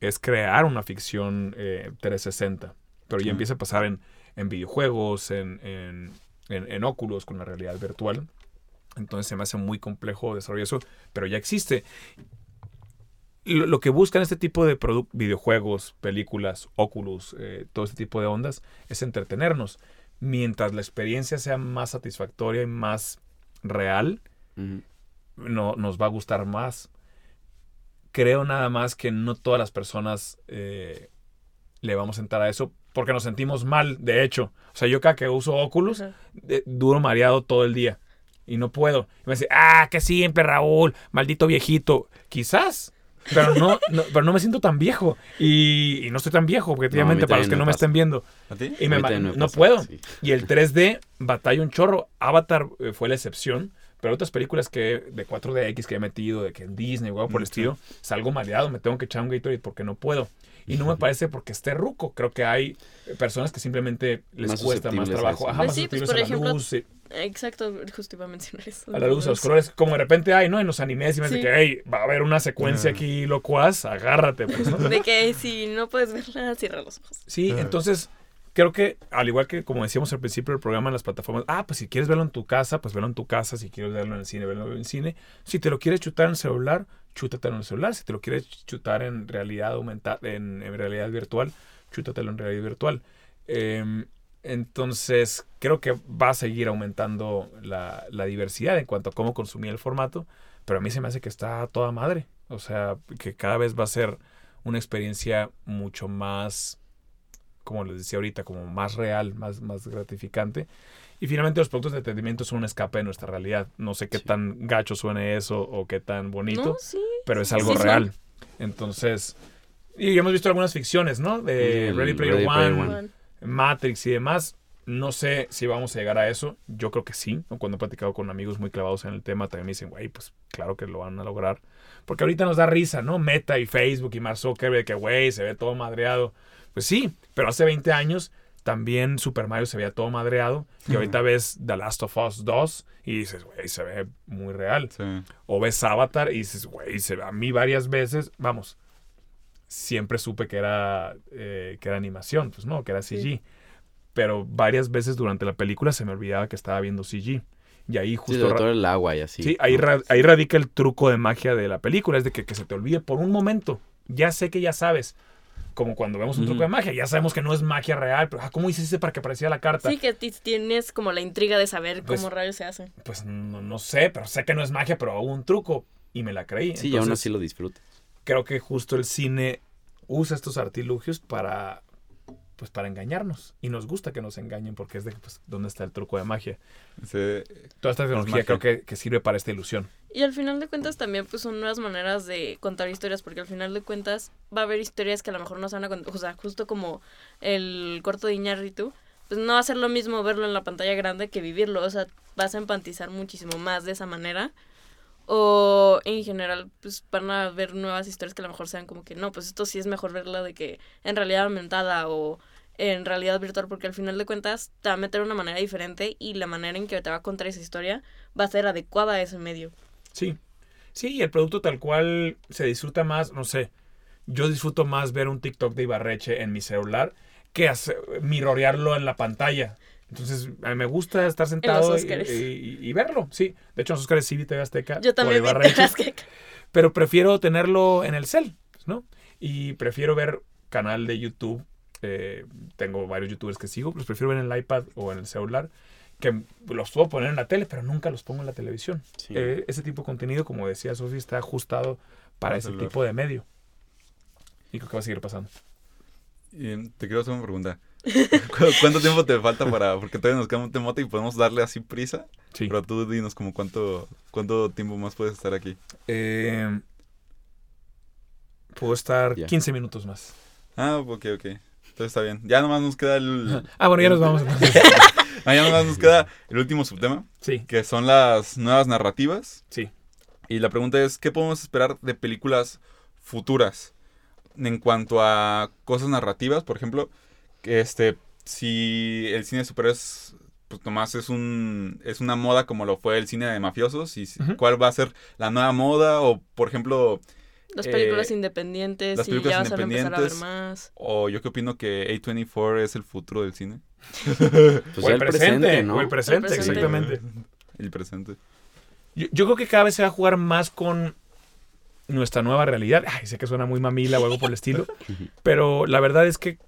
[0.00, 2.74] es crear una ficción eh, 360.
[3.10, 4.00] Pero ya empieza a pasar en,
[4.36, 6.12] en videojuegos, en, en,
[6.48, 8.28] en, óculos con la realidad virtual.
[8.96, 10.78] Entonces se me hace muy complejo desarrollar eso,
[11.12, 11.84] pero ya existe.
[13.44, 14.78] Lo, lo que buscan este tipo de
[15.12, 19.78] videojuegos, películas, óculos, eh, todo este tipo de ondas, es entretenernos.
[20.20, 23.18] Mientras la experiencia sea más satisfactoria y más
[23.62, 24.20] real,
[25.36, 26.90] no, nos va a gustar más.
[28.12, 31.10] Creo nada más que no todas las personas eh,
[31.80, 34.52] le vamos a entrar a eso porque nos sentimos mal, de hecho.
[34.72, 35.56] O sea, yo cada que uso
[36.32, 37.98] de- duro mareado todo el día.
[38.46, 39.06] Y no puedo.
[39.24, 42.08] Y me dice, ah, qué simple, Raúl, maldito viejito.
[42.28, 42.92] Quizás.
[43.34, 45.16] Pero no, no- pero no me siento tan viejo.
[45.38, 48.24] Y, y no estoy tan viejo, objetivamente, No, para los que no me estén viendo.
[48.48, 48.74] ¿A ti?
[48.80, 48.98] Y me A
[49.36, 49.82] no pasa, puedo.
[49.84, 50.00] sí.
[50.22, 52.08] Y el 3D batalla un chorro.
[52.18, 53.72] Avatar eh, fue la excepción.
[54.00, 57.28] Pero otras películas que de 4DX que he metido, de que en Disney o algo
[57.28, 60.26] por el estilo, salgo mareado, me tengo que echar un Gatorade porque no puedo.
[60.66, 62.12] Y no me parece porque esté ruco.
[62.14, 62.76] Creo que hay
[63.18, 65.48] personas que simplemente les Más cuesta más trabajo.
[65.48, 66.72] Ajá, Pues más sí, pues, por a la ejemplo, luz,
[67.12, 68.94] Exacto, justo iba a mencionar eso.
[68.94, 69.70] a la luz, a los colores.
[69.70, 70.60] Como de repente hay, ¿no?
[70.60, 71.40] En los animes y me Sí.
[71.40, 72.94] que, hey, va a haber una secuencia Ah.
[72.94, 74.88] aquí locuaz, agárrate, pues, ¿no?
[74.88, 77.20] De que si no puedes verla, cierra los ojos.
[77.26, 77.62] Sí, Ajá.
[77.62, 78.10] entonces
[78.52, 81.66] creo que, al igual que como decíamos al principio del programa en las plataformas, ah,
[81.66, 84.14] pues si quieres verlo en tu casa, pues verlo en tu casa, si quieres verlo
[84.14, 85.16] en el cine, verlo en el cine.
[85.44, 87.94] Si te lo quieres chutar en el celular, chútatelo en el celular.
[87.94, 91.52] Si te lo quieres chutar en realidad aumentada, en, en realidad virtual,
[91.90, 93.02] chútatelo en realidad virtual.
[93.46, 94.06] Em,
[94.42, 99.70] entonces, creo que va a seguir aumentando la, la diversidad en cuanto a cómo consumir
[99.70, 100.26] el formato,
[100.64, 102.26] pero a mí se me hace que está toda madre.
[102.48, 104.18] O sea, que cada vez va a ser
[104.64, 106.80] una experiencia mucho más,
[107.64, 110.66] como les decía ahorita, como más real, más, más gratificante.
[111.20, 113.68] Y finalmente los productos de entretenimiento son un escape de nuestra realidad.
[113.76, 114.24] No sé qué Sí.
[114.24, 116.98] tan gacho suene eso o qué tan bonito, No, sí.
[117.26, 117.86] pero es algo sí son.
[117.86, 118.12] real.
[118.58, 119.36] Entonces,
[119.98, 121.40] y hemos visto algunas ficciones, ¿no?
[121.42, 122.86] De El Ready Player Ready Player One, One.
[122.94, 123.08] Bueno,
[123.42, 124.56] Matrix y demás.
[124.86, 126.56] No sé si vamos a llegar a eso.
[126.66, 127.42] Yo creo que sí.
[127.58, 130.32] Cuando he platicado con amigos muy clavados en el tema, también me dicen, güey, pues
[130.48, 131.60] claro que lo van a lograr.
[132.06, 133.18] Porque ahorita nos da risa, ¿no?
[133.18, 136.32] Meta y Facebook y Mark Zuckerberg, que güey, se ve todo madreado.
[136.72, 138.32] Pues sí, pero hace 20 años
[138.62, 140.66] también Super Mario se veía todo madreado.
[140.88, 144.90] Y ahorita ves The Last of Us 2 y dices, güey, se ve muy real.
[144.90, 145.02] Sí.
[145.46, 148.76] O ves Avatar y dices, güey, se ve a mí varias veces, vamos,
[149.66, 153.40] siempre supe que era, eh, que era animación, pues no, que era CG.
[154.12, 157.42] Pero varias veces durante la película se me olvidaba que estaba viendo CG.
[157.88, 158.48] Y ahí Sí, justo...
[158.50, 159.42] ra- todo el agua y así.
[159.42, 159.76] Sí, ahí,
[160.08, 162.74] ahí radica el truco de magia de la película, es de que, que se te
[162.74, 163.80] olvide por un momento.
[164.06, 165.16] Ya sé que ya sabes.
[165.80, 168.42] Como cuando vemos un truco de magia, ya sabemos que no es magia real, pero
[168.42, 169.88] ah, ¿cómo hiciste para que apareciera la carta?
[169.88, 172.92] Sí, que ti- tienes como la intriga de saber Pues- cómo rayos se hace.
[173.02, 176.22] Pues no, no sé, pero sé que no es magia, pero hubo un truco y
[176.22, 176.76] me la creí.
[176.76, 177.80] Sí, y aún Entonces, así lo disfruto.
[178.24, 179.62] creo que justo el cine
[180.06, 181.82] usa estos artilugios para
[182.60, 183.54] pues para engañarnos.
[183.62, 186.24] Y nos gusta que nos engañen porque es de pues dónde está el truco de
[186.24, 186.58] magia
[187.02, 187.18] Sí,
[187.80, 188.44] toda esta tecnología magia.
[188.44, 189.88] creo que, que sirve para esta ilusión.
[190.12, 193.46] Y al final de cuentas también pues son nuevas maneras de contar historias, porque al
[193.46, 195.88] final de cuentas va a haber historias que a lo mejor no se van a
[195.88, 197.00] contar, o sea, justo como
[197.40, 198.92] el corto de Iñárritu,
[199.28, 201.88] pues no va a ser lo mismo verlo en la pantalla grande que vivirlo, o
[201.90, 202.06] sea,
[202.36, 204.52] vas a empatizar muchísimo más de esa manera.
[205.32, 209.04] O en general, pues van a ver nuevas historias que a lo mejor sean como
[209.04, 212.40] que no, pues esto sí es mejor verla de que en realidad aumentada o
[212.80, 215.58] en realidad virtual, porque al final de cuentas te va a meter de una manera
[215.58, 218.02] diferente y la manera en que te va a contar esa historia
[218.38, 219.72] va a ser adecuada a ese medio.
[220.12, 220.36] sí
[220.92, 223.70] sí y el producto tal cual se disfruta más no sé
[224.26, 227.14] yo disfruto más ver un TikTok de Ibarreche en mi celular
[227.52, 229.76] que hacer, mirrorearlo en la pantalla
[230.10, 233.96] entonces a mí me gusta estar sentado y, y- y verlo sí de hecho en
[233.96, 235.82] los Oscars sí vi TV Azteca Yo también vi Ibarreche.
[235.82, 236.14] Texas que
[236.72, 238.56] pero prefiero tenerlo en el cel,
[238.86, 239.04] ¿no?
[239.40, 241.64] Y prefiero ver canal de YouTube.
[242.02, 242.44] Eh,
[242.76, 245.68] tengo varios youtubers que sigo, los prefiero ver en el iPad o en el celular,
[246.18, 249.02] que los puedo poner en la tele, pero nunca los pongo en la televisión.
[249.16, 249.32] Sí.
[249.36, 252.06] Eh, ese tipo de contenido, como decía Sofía, está ajustado para
[252.38, 252.88] Para ese celular.
[252.88, 253.44] tipo de medio.
[254.72, 255.48] Y creo que va a seguir pasando.
[256.52, 257.78] Y te quiero hacer una pregunta.
[258.04, 259.98] ¿Cu- ¿Cuánto tiempo te falta para.?
[260.00, 262.26] Porque todavía nos queda un temote y podemos darle así prisa.
[262.54, 262.66] Sí.
[262.66, 265.76] Pero tú dinos como cuánto, cuánto tiempo más puedes estar aquí.
[266.08, 266.80] Eh,
[268.74, 269.46] puedo estar Ya.
[269.46, 270.34] 15 minutos más.
[270.76, 271.46] Ah, ok, ok.
[272.00, 272.40] Entonces está bien.
[272.44, 273.62] Ya nomás nos queda el.
[273.78, 274.42] Ah, bueno, ya nos vamos.
[275.46, 279.64] Ah, ya nomás nos queda el último subtema, Sí, que son las nuevas narrativas.
[279.70, 279.90] sí.
[280.48, 282.80] Y la pregunta es, ¿qué podemos esperar de películas
[283.22, 283.94] futuras?
[284.56, 287.08] En cuanto a cosas narrativas, por ejemplo,
[287.62, 290.34] que este, si el cine de superhéroes,
[290.68, 294.26] pues nomás es un es una moda como lo fue el cine de mafiosos, y
[294.56, 297.20] cuál va a ser la nueva moda, o por ejemplo,
[297.74, 300.40] Las Eh, películas independientes las y ya vas a empezar a ver independientes.
[300.40, 300.92] más.
[300.94, 303.80] o yo que opino que A24 es el futuro del cine,
[304.94, 305.96] Pues o el presente, ¿no?
[305.96, 306.70] o el presente, El presente.
[306.72, 307.20] exactamente.
[307.78, 308.36] el presente.
[309.14, 311.14] Yo, yo creo que cada vez se va a jugar más con
[312.08, 313.04] nuestra nueva realidad.
[313.06, 314.86] Ay, sé que suena muy mamila o algo por el estilo,
[315.42, 316.58] pero la verdad es que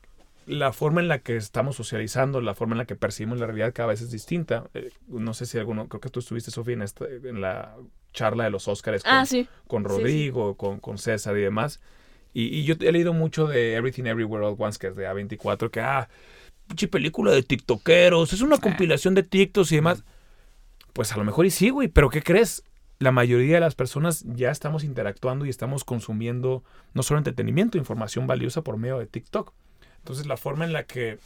[0.46, 3.72] la forma en la que estamos socializando, la forma en la que percibimos la realidad
[3.74, 4.64] cada vez es distinta.
[4.74, 7.76] Eh, no sé si alguno, creo que tú estuviste, Sofía, en, esta- en la
[8.12, 9.48] charla de los Óscares con, Ah, sí.
[9.66, 9.96] con sí, sí.
[9.96, 11.80] Rodrigo, Con, con César y demás.
[12.34, 15.70] Y, y yo he leído mucho de Everything Everywhere All Once, que es de A24,
[15.70, 16.08] que, ah,
[16.66, 20.04] pinche película de tiktokeros, es una compilación de tiktoks y demás.
[20.94, 22.64] Pues a lo mejor y sí, güey, pero ¿qué crees?
[22.98, 26.62] La mayoría de las personas ya estamos interactuando y estamos consumiendo
[26.94, 29.52] no solo entretenimiento, información valiosa por medio de TikTok.
[29.98, 31.18] Entonces la forma en la que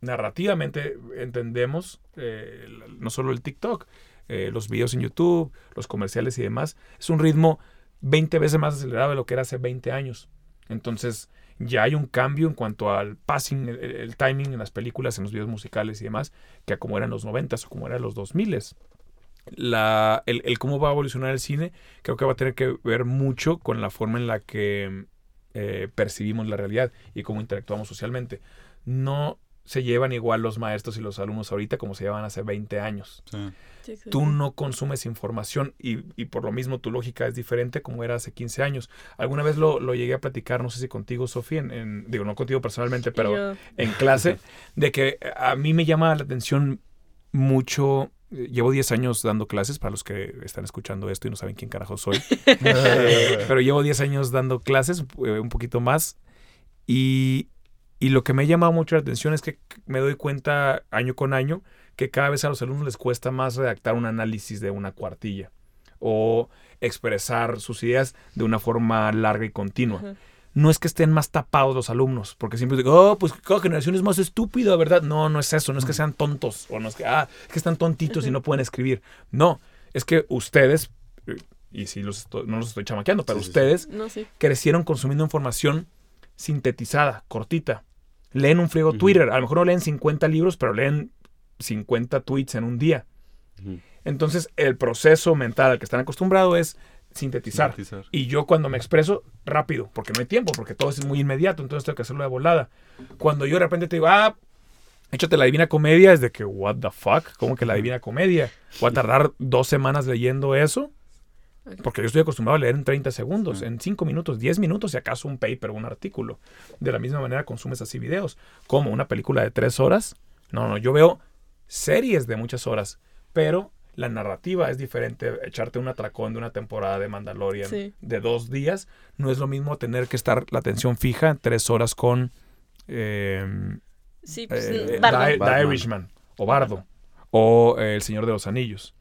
[0.00, 2.66] narrativamente entendemos eh,
[2.98, 3.86] no solo el TikTok,
[4.28, 7.58] eh, los videos en YouTube, los comerciales y demás, es un ritmo
[8.00, 10.28] 20 veces más acelerado de lo que era hace 20 años.
[10.68, 15.24] Entonces ya hay un cambio en cuanto al passing, el, timing en las películas, en
[15.24, 16.32] los videos musicales y demás,
[16.64, 18.58] que a como eran los 90 o como eran los 2000
[19.56, 22.78] la, el, el cómo va a evolucionar el cine creo que va a tener que
[22.82, 25.04] ver mucho con la forma en la que
[25.56, 28.40] eh, percibimos la realidad y cómo interactuamos socialmente.
[28.84, 32.80] No, se llevan igual los maestros y los alumnos ahorita como se llevaban hace 20
[32.80, 33.22] años.
[33.30, 33.38] Sí.
[33.82, 37.82] Sí, sí, Tú no consumes información y, y por lo mismo tu lógica es diferente
[37.82, 38.88] como era hace 15 años.
[39.18, 42.24] Alguna vez lo, lo llegué a platicar, no sé si contigo, Sofía, en, en- digo,
[42.24, 44.38] no contigo personalmente, pero yo- en clase,
[44.76, 46.80] de que a mí me llama la atención
[47.32, 48.10] mucho.
[48.30, 51.54] eh, Llevo 10 años dando clases, para los que están escuchando esto y no saben
[51.54, 52.16] quién carajo soy.
[52.46, 56.16] Eh, pero llevo 10 años dando clases, eh, un poquito más.
[56.86, 57.48] Y,
[58.00, 61.14] y lo que me ha llamado mucho la atención es que me doy cuenta año
[61.14, 61.62] con año
[61.96, 65.50] que cada vez a los alumnos les cuesta más redactar un análisis de una cuartilla
[66.00, 66.48] o
[66.80, 70.14] expresar sus ideas de una forma larga y continua
[70.54, 73.96] no es que estén más tapados los alumnos, porque siempre digo, oh, pues cada generación
[73.96, 75.02] es más estúpida, ¿verdad?
[75.02, 77.52] No, no es eso, no es que sean tontos, o no es que, ah, es
[77.52, 79.02] que están tontitos y no pueden escribir.
[79.32, 79.60] No,
[79.94, 80.92] es que ustedes,
[81.26, 81.34] eh,
[81.72, 83.50] y si los estoy- no los estoy chamaqueando, pero Sí, sí, sí.
[83.50, 84.28] ustedes No, sí.
[84.38, 85.88] crecieron consumiendo información
[86.36, 87.84] sintetizada, cortita.
[88.32, 88.92] Leen un friego.
[88.92, 91.12] Twitter, a lo mejor no leen 50 libros, pero leen
[91.60, 93.06] 50 tweets en un día.
[94.04, 96.76] Entonces, el proceso mental al que están acostumbrados es
[97.12, 97.70] sintetizar.
[97.70, 98.04] Sintetizar.
[98.10, 101.62] Y yo cuando me expreso, rápido, porque no hay tiempo, porque todo es muy inmediato,
[101.62, 102.68] entonces tengo que hacerlo de volada.
[103.18, 104.36] Cuando yo de repente te digo, ah,
[105.12, 108.50] échate la Divina Comedia, es de que, what the fuck, ¿cómo que la Divina Comedia?
[108.80, 110.90] Voy a tardar dos semanas leyendo eso,
[111.82, 114.96] porque yo estoy acostumbrado a leer en 30 segundos, en 5 minutos, 10 minutos, si
[114.96, 116.38] acaso un paper o un artículo.
[116.80, 118.36] De la misma manera consumes así videos.
[118.66, 120.16] como ¿Una película de 3 horas?
[120.52, 121.20] No, no, yo veo
[121.66, 122.98] series de muchas horas,
[123.32, 125.32] pero la narrativa es diferente.
[125.44, 127.94] Echarte un atracón de una temporada de Mandalorian Sí.
[128.00, 131.70] de dos días no es lo mismo tener que estar la atención fija en tres
[131.70, 132.30] horas con
[132.88, 133.78] eh,
[134.22, 135.44] Sí, pues, eh, Bardo.
[135.44, 135.62] The-.
[135.64, 136.84] Irishman o Bardo
[137.30, 138.94] o eh, El Señor de los Anillos.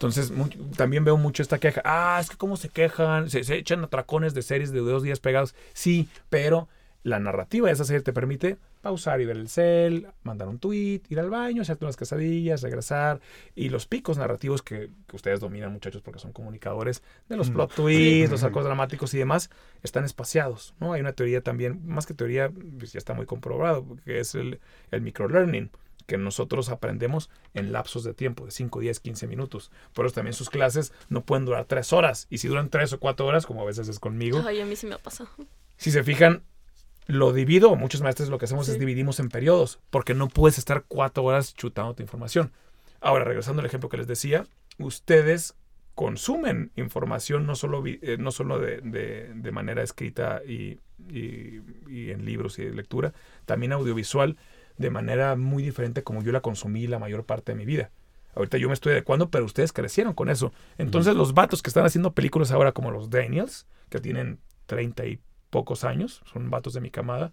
[0.00, 0.32] Entonces,
[0.78, 1.82] también veo mucho esta queja.
[1.84, 5.20] Ah, es que cómo se quejan, se, se echan atracones de series de dos días
[5.20, 5.54] pegados.
[5.74, 6.68] Sí, pero
[7.02, 11.02] la narrativa de esa serie te permite pausar y ver el cel, mandar un tweet,
[11.10, 13.20] ir al baño, hacerte unas quesadillas, regresar.
[13.54, 17.52] Y los picos narrativos que, que ustedes dominan, muchachos, porque son comunicadores, de los Mm.
[17.52, 19.50] plot twists, los arcos dramáticos y demás,
[19.82, 20.72] están espaciados.
[20.80, 20.94] ¿no?
[20.94, 24.60] Hay una teoría también, más que teoría, pues ya está muy comprobado, que es el,
[24.90, 25.68] el microlearning
[26.10, 29.70] que nosotros aprendemos en lapsos de tiempo, de 5, 10, 15 minutos.
[29.94, 32.26] Por eso también sus clases no pueden durar 3 horas.
[32.30, 34.74] Y si duran 3 o 4 horas, como a veces es conmigo, Ay, a mí
[34.74, 35.30] sí me ha pasado.
[35.76, 36.42] si se fijan,
[37.06, 38.72] lo divido, muchos maestros lo que hacemos Sí.
[38.72, 42.52] es dividimos en periodos, porque no puedes estar 4 horas chutando tu información.
[43.00, 44.46] Ahora, regresando al ejemplo que les decía,
[44.78, 45.54] ustedes
[45.94, 50.78] consumen información no solo, eh, no solo de, de- de manera escrita y,
[51.12, 53.12] y- y en libros y de lectura,
[53.44, 54.36] también audiovisual
[54.80, 57.90] de manera muy diferente como yo la consumí la mayor parte de mi vida.
[58.34, 60.52] Ahorita yo me estoy adecuando, pero ustedes crecieron con eso.
[60.78, 65.18] Entonces los vatos que están haciendo películas ahora como los Daniels, que tienen 30 y
[65.50, 67.32] pocos años, son vatos de mi camada,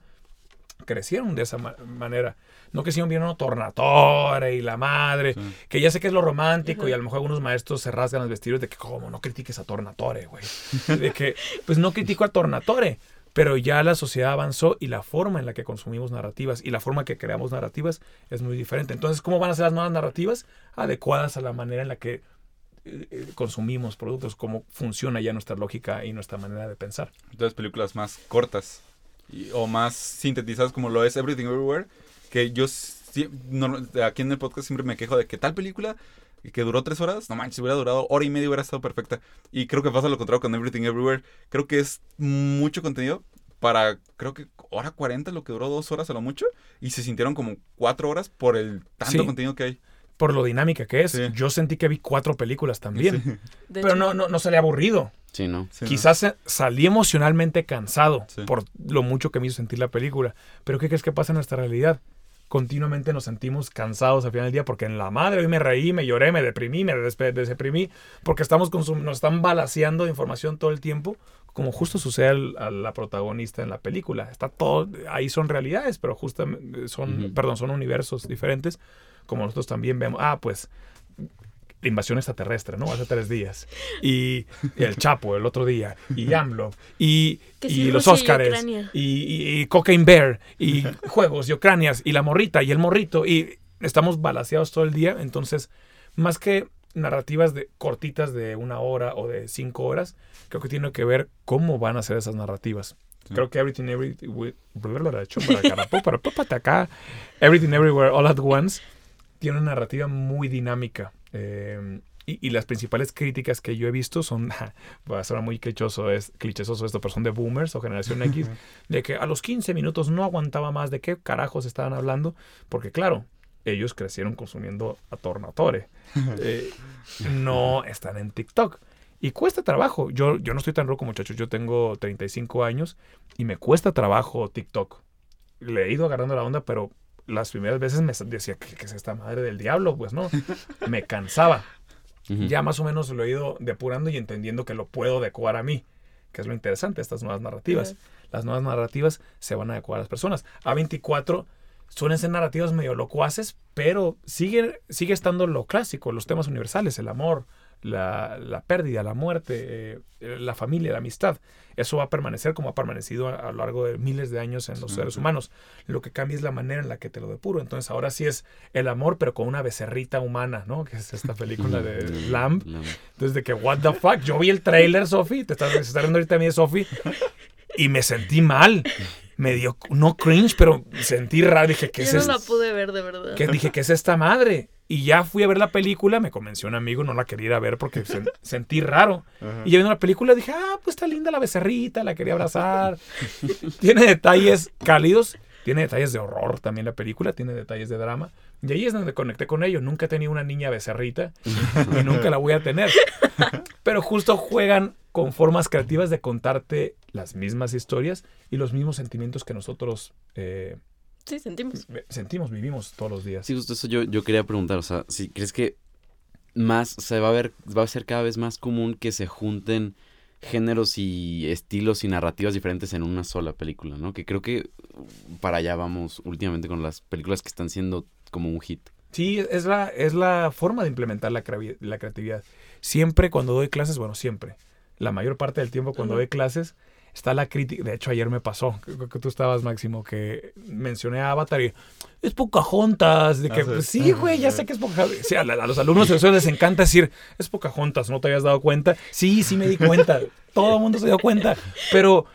[0.85, 2.35] crecieron de esa ma- manera.
[2.71, 5.39] No que sigan viendo Tornatore y la madre, Sí.
[5.69, 6.89] que ya sé que es lo romántico Ajá.
[6.89, 9.57] y a lo mejor algunos maestros se rasgan los vestidos de que, ¿cómo no critiques
[9.59, 10.43] a Tornatore, güey?
[10.99, 11.35] De que,
[11.65, 12.99] pues no critico a Tornatore,
[13.37, 16.79] pero ya la sociedad avanzó y la forma en la que consumimos narrativas y la
[16.79, 18.93] forma que creamos narrativas es muy diferente.
[18.95, 20.47] Entonces, ¿cómo van a ser las nuevas narrativas?
[20.75, 22.23] Adecuadas a la manera en la que
[22.85, 27.11] eh, eh, consumimos productos, cómo funciona ya nuestra lógica y nuestra manera de pensar.
[27.29, 28.81] Entonces, películas más cortas
[29.31, 31.85] y- o más sintetizadas como lo es Everything Everywhere,
[32.31, 32.65] que yo
[34.03, 35.95] aquí en el podcast siempre me quejo de que tal película
[36.51, 39.19] que duró tres horas, no manches, si hubiera durado hora y media hubiera estado perfecta.
[39.51, 41.23] Y creo que pasa lo contrario con Everything Everywhere.
[41.49, 43.23] Creo que es mucho contenido
[43.59, 46.45] para, creo que hora 40, lo que duró dos horas a lo mucho,
[46.79, 49.25] y se sintieron como cuatro horas por el tanto Sí.
[49.25, 49.79] contenido que hay.
[50.17, 51.11] Por lo dinámica que es.
[51.11, 51.21] Sí.
[51.33, 53.21] Yo sentí que vi cuatro películas también.
[53.23, 53.37] Sí.
[53.73, 55.11] Pero no, no, no salí aburrido.
[55.31, 55.67] Sí, ¿no?
[55.85, 58.41] Quizás eh, salí emocionalmente cansado Sí.
[58.45, 60.33] por lo mucho que me hizo sentir la película.
[60.63, 62.01] Pero ¿qué crees que pasa en nuestra realidad?
[62.47, 65.91] Continuamente nos sentimos cansados al final del día porque en la madre hoy me reí,
[65.91, 67.89] me lloré, me deprimí, me desdeprimí,
[68.23, 71.17] porque estamos nos están balaseando información todo el tiempo,
[71.51, 74.29] como justo sucede al- a la protagonista en la película.
[74.31, 78.79] Está todo, ahí son realidades, pero justamente son, perdón, son universos diferentes,
[79.25, 80.21] como nosotros también vemos.
[80.23, 80.69] Ah, pues
[81.83, 82.91] invasión extraterrestre, ¿no?
[82.91, 83.67] Hace tres días.
[84.01, 85.95] Y, y el Chapo el otro día.
[86.15, 86.71] Y AMLO.
[86.97, 88.65] Y, y los Óscares.
[88.93, 90.39] Y, y- y Cocaine Bear.
[90.57, 92.01] Y juegos y Ucranias.
[92.03, 93.25] Y la morrita y el morrito.
[93.25, 95.17] Y estamos balaseados todo el día.
[95.19, 95.69] Entonces,
[96.15, 100.15] más que narrativas de cortitas de una hora o de cinco horas,
[100.49, 102.95] creo que tiene que ver cómo van a ser esas narrativas.
[103.27, 103.33] Sí.
[103.35, 104.29] Creo que Everything Everything
[107.39, 108.81] Everything Everywhere All at Once
[109.39, 111.11] tiene una narrativa muy dinámica.
[111.33, 114.49] Eh, Y, y las principales críticas que yo he visto son,
[115.09, 118.49] va a sonar muy clichoso, es, clichoso esto, pero son de boomers o generación X,
[118.89, 122.35] de que a los 15 minutos no aguantaba más de qué carajos estaban hablando,
[122.67, 123.23] porque claro,
[123.63, 125.87] ellos crecieron consumiendo a Tornatore.
[126.39, 126.69] Eh,
[127.31, 128.79] no están en TikTok.
[129.21, 130.09] Y cuesta trabajo.
[130.11, 131.37] Yo, yo no estoy tan roco, muchachos.
[131.37, 132.97] Yo tengo 35 años
[133.37, 135.01] y me cuesta trabajo TikTok.
[135.59, 136.91] Le he ido agarrando la onda, pero
[137.27, 139.95] las primeras veces me decía, ¿qué, qué es esta madre del diablo?
[139.95, 140.29] Pues no,
[140.87, 141.63] me cansaba.
[142.29, 145.63] Ya más o menos lo he ido depurando y entendiendo que lo puedo adecuar a
[145.63, 145.85] mí,
[146.33, 147.95] que es lo interesante estas nuevas narrativas.
[148.31, 150.43] Las nuevas narrativas se van a adecuar a las personas.
[150.65, 151.45] A24
[151.87, 157.07] suelen ser narrativas medio locuaces, pero sigue, sigue estando lo clásico, los temas universales, el
[157.07, 157.45] amor,
[157.81, 161.37] la, la pérdida, la muerte, eh, la familia, la amistad.
[161.75, 164.67] Eso va a permanecer como ha permanecido a, a lo largo de miles de años
[164.69, 165.51] en los seres humanos.
[165.85, 167.61] Lo que cambia es la manera en la que te lo depuro.
[167.61, 170.85] Entonces ahora sí es el amor, pero con una becerrita humana, ¿no?
[170.85, 172.63] Que es esta película de Lamb.
[172.65, 175.99] Entonces, de que, what the fuck, yo vi el trailer, Sofi, te estás, se está
[176.01, 176.87] riendo ahorita a mí Sofi,
[177.77, 178.83] y me sentí mal.
[179.35, 181.67] Me dio, no cringe, pero sentí raro.
[181.67, 182.33] Dije, ¿qué es Yo no esto?
[182.33, 183.35] la pude ver, de verdad.
[183.35, 184.69] que dije, ¿qué es esta madre?
[184.89, 187.53] Y ya fui a ver la película, me convenció un amigo, no la quería ir
[187.53, 189.25] a ver porque sen- sentí raro.
[189.65, 192.97] Y ya viendo la película dije, ah, pues está linda la becerrita, la quería abrazar.
[193.79, 198.31] tiene detalles cálidos, tiene detalles de horror también la película, tiene detalles de drama.
[198.61, 199.81] Y ahí es donde conecté con ellos.
[199.83, 202.89] Nunca he tenido una niña becerrita y nunca la voy a tener.
[203.83, 209.43] Pero justo juegan con formas creativas de contarte las mismas historias y los mismos sentimientos
[209.43, 210.77] que nosotros eh,
[211.27, 211.85] Sí, sentimos.
[212.09, 213.45] sentimos, vivimos todos los días.
[213.45, 215.75] Sí, justo eso yo, yo quería preguntar, o sea, si crees que
[216.53, 219.95] más, se va a ver, va a ser cada vez más común que se junten
[220.41, 224.13] géneros y estilos y narrativas diferentes en una sola película, ¿no?
[224.13, 224.69] Que creo que
[225.41, 228.89] para allá vamos últimamente con las películas que están siendo como un hit.
[229.11, 231.43] Sí, es la, es la forma de implementar la,
[231.79, 232.43] la creatividad.
[232.81, 234.55] Siempre cuando doy clases, bueno, siempre,
[234.97, 236.75] la mayor parte del tiempo cuando doy clases,
[237.17, 237.83] está la crítica.
[237.83, 241.73] De hecho, ayer me pasó, creo que tú estabas, Máximo, que mencioné a Avatar y
[242.21, 243.41] es Pocahontas.
[243.41, 243.69] De que, Ah, sí.
[243.71, 245.25] pues, sí, güey, ya sé que es Pocahontas.
[245.27, 248.27] Sí, a, la- a los alumnos de eso les encanta decir, es Pocahontas, ¿no te
[248.27, 248.95] habías dado cuenta?
[249.11, 250.19] Sí, sí me di cuenta.
[250.53, 251.55] Todo el mundo se dio cuenta.
[251.91, 252.25] Pero,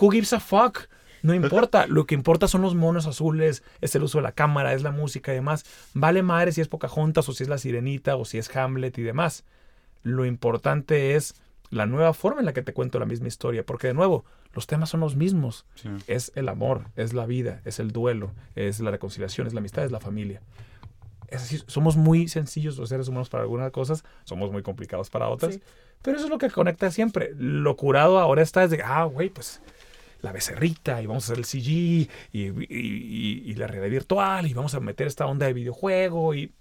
[0.00, 0.80] who gives a fuck?
[1.22, 4.74] No importa, lo que importa son los monos azules, es el uso de la cámara,
[4.74, 5.64] es la música y demás.
[5.92, 9.02] Vale madre si es Pocahontas o si es la Sirenita o si es Hamlet y
[9.02, 9.44] demás.
[10.04, 11.34] Lo importante es
[11.70, 14.66] la nueva forma en la que te cuento la misma historia, porque de nuevo, los
[14.66, 15.66] temas son los mismos.
[15.74, 15.88] Sí.
[16.06, 19.84] Es el amor, es la vida, es el duelo, es la reconciliación, es la amistad,
[19.84, 20.40] es la familia.
[21.28, 25.28] Es así, somos muy sencillos los seres humanos para algunas cosas, somos muy complicados para
[25.28, 25.60] otras, Sí.
[26.02, 27.32] pero eso es lo que conecta siempre.
[27.36, 29.60] Lo curado ahora está es de, ah, güey, pues
[30.22, 34.46] la becerrita y vamos a hacer el CG y, y- y- y la realidad virtual
[34.46, 36.52] y vamos a meter esta onda de videojuego y,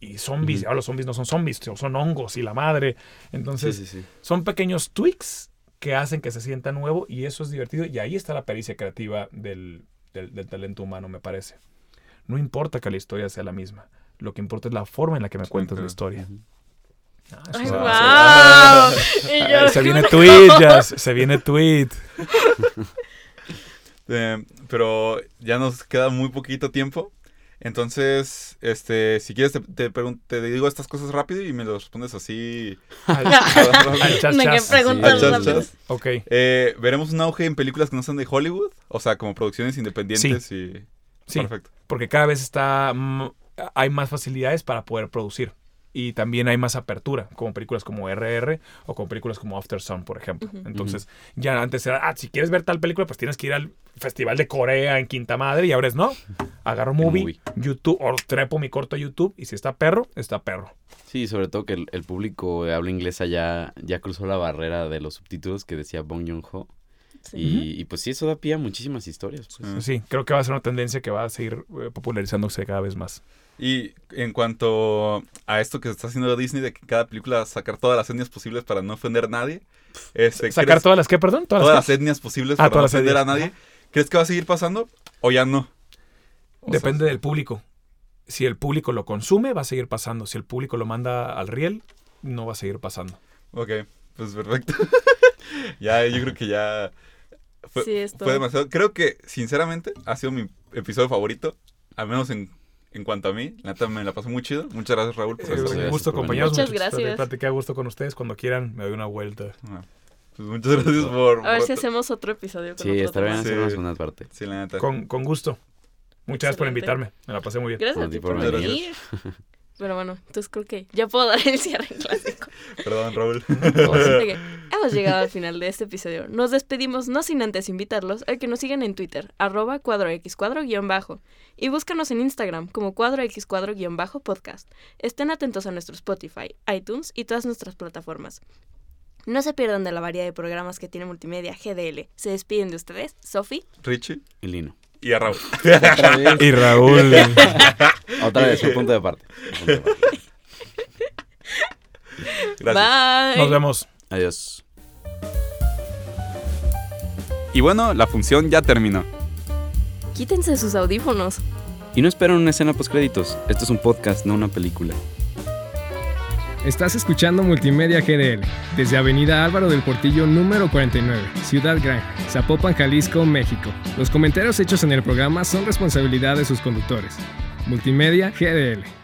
[0.00, 0.62] y zombies.
[0.62, 2.96] Y ahora los zombies no son zombies, son hongos y la madre.
[3.32, 4.04] Entonces, sí, sí.
[4.20, 7.84] son pequeños tweaks que hacen que se sienta nuevo y eso es divertido.
[7.86, 9.82] Y ahí está la pericia creativa del,
[10.12, 11.56] del- del talento humano, me parece.
[12.26, 13.86] No importa que la historia sea la misma.
[14.18, 16.26] Lo que importa es la forma en la que me cuentas la historia.
[17.30, 19.32] Ah, ¡Ay, wow!
[19.34, 21.88] Y yo, Ay, se viene tweet, ya, se viene tweet.
[24.10, 27.12] Eh, pero ya nos queda muy poquito tiempo.
[27.60, 31.74] Entonces, este, si quieres te, te, pregun- te digo estas cosas rápido y me lo
[31.74, 32.78] respondes así.
[33.06, 34.68] Al, al chas, Me quedé chas.
[34.70, 35.60] preguntando Al chas, rápido.
[35.62, 35.72] chas.
[35.88, 36.06] Ok.
[36.06, 39.76] Eh, Veremos un auge en películas que no son de Hollywood, o sea, como producciones
[39.76, 40.84] independientes y...
[41.26, 41.70] Sí, Perfecto.
[41.86, 42.94] porque cada vez está
[43.74, 45.52] hay más facilidades para poder producir.
[45.92, 50.04] Y también hay más apertura, como películas como RR o como películas como After Sun,
[50.04, 50.50] por ejemplo.
[50.66, 53.72] Entonces, ya antes era, ah, si quieres ver tal película, pues tienes que ir al
[53.96, 56.12] Festival de Corea en Quinta Madre y ahora es no.
[56.64, 57.40] Agarro movie, Movie.
[57.56, 60.72] YouTube, o trepo mi corto a YouTube y si está perro, está perro.
[61.06, 64.88] Sí, sobre todo que el, el público de habla inglesa ya, ya cruzó la barrera
[64.88, 66.68] de los subtítulos que decía Bong Joon-ho.
[67.22, 67.38] Sí.
[67.38, 69.48] Y, y pues sí, eso da pie a muchísimas historias.
[69.58, 69.84] pues.
[69.84, 72.80] Sí, creo que va a ser una tendencia que va a seguir eh, popularizándose cada
[72.80, 73.22] vez más.
[73.58, 77.96] Y en cuanto a esto que está haciendo Disney de que cada película sacar todas
[77.96, 79.62] las etnias posibles para no ofender a nadie.
[80.14, 81.46] Este, ¿Sacar ¿crees- todas las que, perdón?
[81.46, 83.52] Todas, todas las las etnias posibles Ah, para no ofender a nadie?
[83.90, 84.88] ¿Crees que va a seguir pasando
[85.20, 85.68] o ya no?
[86.66, 87.62] Depende del público.
[88.26, 90.26] Si el público lo consume, va a seguir pasando.
[90.26, 91.82] Si el público lo manda al riel,
[92.22, 93.18] no va a seguir pasando.
[93.52, 93.70] Ok,
[94.16, 94.74] pues perfecto.
[95.80, 96.92] ya, yo creo que ya
[97.70, 98.68] fue, Sí, esto- fue demasiado.
[98.68, 101.56] Creo que, sinceramente, ha sido mi episodio favorito,
[101.96, 102.50] al menos en,
[102.92, 103.54] en cuanto a mí.
[103.62, 104.68] La neta me la pasó muy chido.
[104.72, 106.26] Muchas gracias, Raúl, por Eh, estar un gusto, venir.
[106.44, 106.70] Muchas muchachos.
[106.72, 107.16] gracias.
[107.16, 108.14] Platiqué a gusto con ustedes.
[108.14, 109.52] Cuando quieran, me doy una vuelta.
[109.70, 109.82] Ah,
[110.36, 111.46] Pues muchas gracias por...
[111.46, 113.42] A ver por- si hacemos otro episodio con Sí, estaría bien tema.
[113.42, 113.48] Sí.
[113.48, 114.26] hacer una segunda parte.
[114.30, 114.78] Sí, la neta.
[114.78, 115.58] Con, con gusto.
[116.26, 116.78] Muchas gracias por Excelente.
[116.92, 117.12] invitarme.
[117.26, 117.80] Me la pasé muy bien.
[117.80, 118.94] Gracias a Por ti por venir.
[119.78, 122.48] Pero bueno, entonces creo que ya puedo dar el cierre clásico.
[122.84, 123.44] Perdón, Raúl.
[124.88, 126.28] Hemos llegado al final de este episodio.
[126.28, 130.34] Nos despedimos, no sin antes invitarlos a que nos sigan en Twitter, arroba cuadro x
[130.34, 131.20] cuadro guion bajo,
[131.58, 134.66] y búscanos en Instagram como cuadro x cuadro guion bajo podcast.
[134.98, 138.40] Estén atentos a nuestro Spotify, iTunes y todas nuestras plataformas.
[139.26, 142.08] No se pierdan de la variedad de programas que tiene Multimedia GDL.
[142.16, 143.64] Se despiden de ustedes, Sofi.
[143.82, 144.74] Richie Y Lino.
[145.02, 145.36] y a Raúl.
[146.40, 147.14] Y Raúl.
[148.24, 149.26] Otra vez, un punto de parte.
[149.26, 150.18] Un punto de parte.
[152.60, 153.34] Gracias.
[153.34, 153.42] Bye.
[153.42, 153.88] Nos vemos.
[154.08, 154.64] Adiós.
[157.58, 159.02] Y bueno, la función ya terminó.
[160.14, 161.38] Quítense sus audífonos.
[161.96, 163.36] Y no esperen una escena post créditos.
[163.48, 164.94] Esto es un podcast, no una película.
[166.64, 168.46] Estás escuchando Multimedia GDL
[168.76, 172.00] desde Avenida Álvaro del Portillo número 49, Ciudad Gran,
[172.30, 173.70] Zapopan, Jalisco, México.
[173.96, 177.16] Los comentarios hechos en el programa son responsabilidad de sus conductores.
[177.66, 178.97] Multimedia GDL.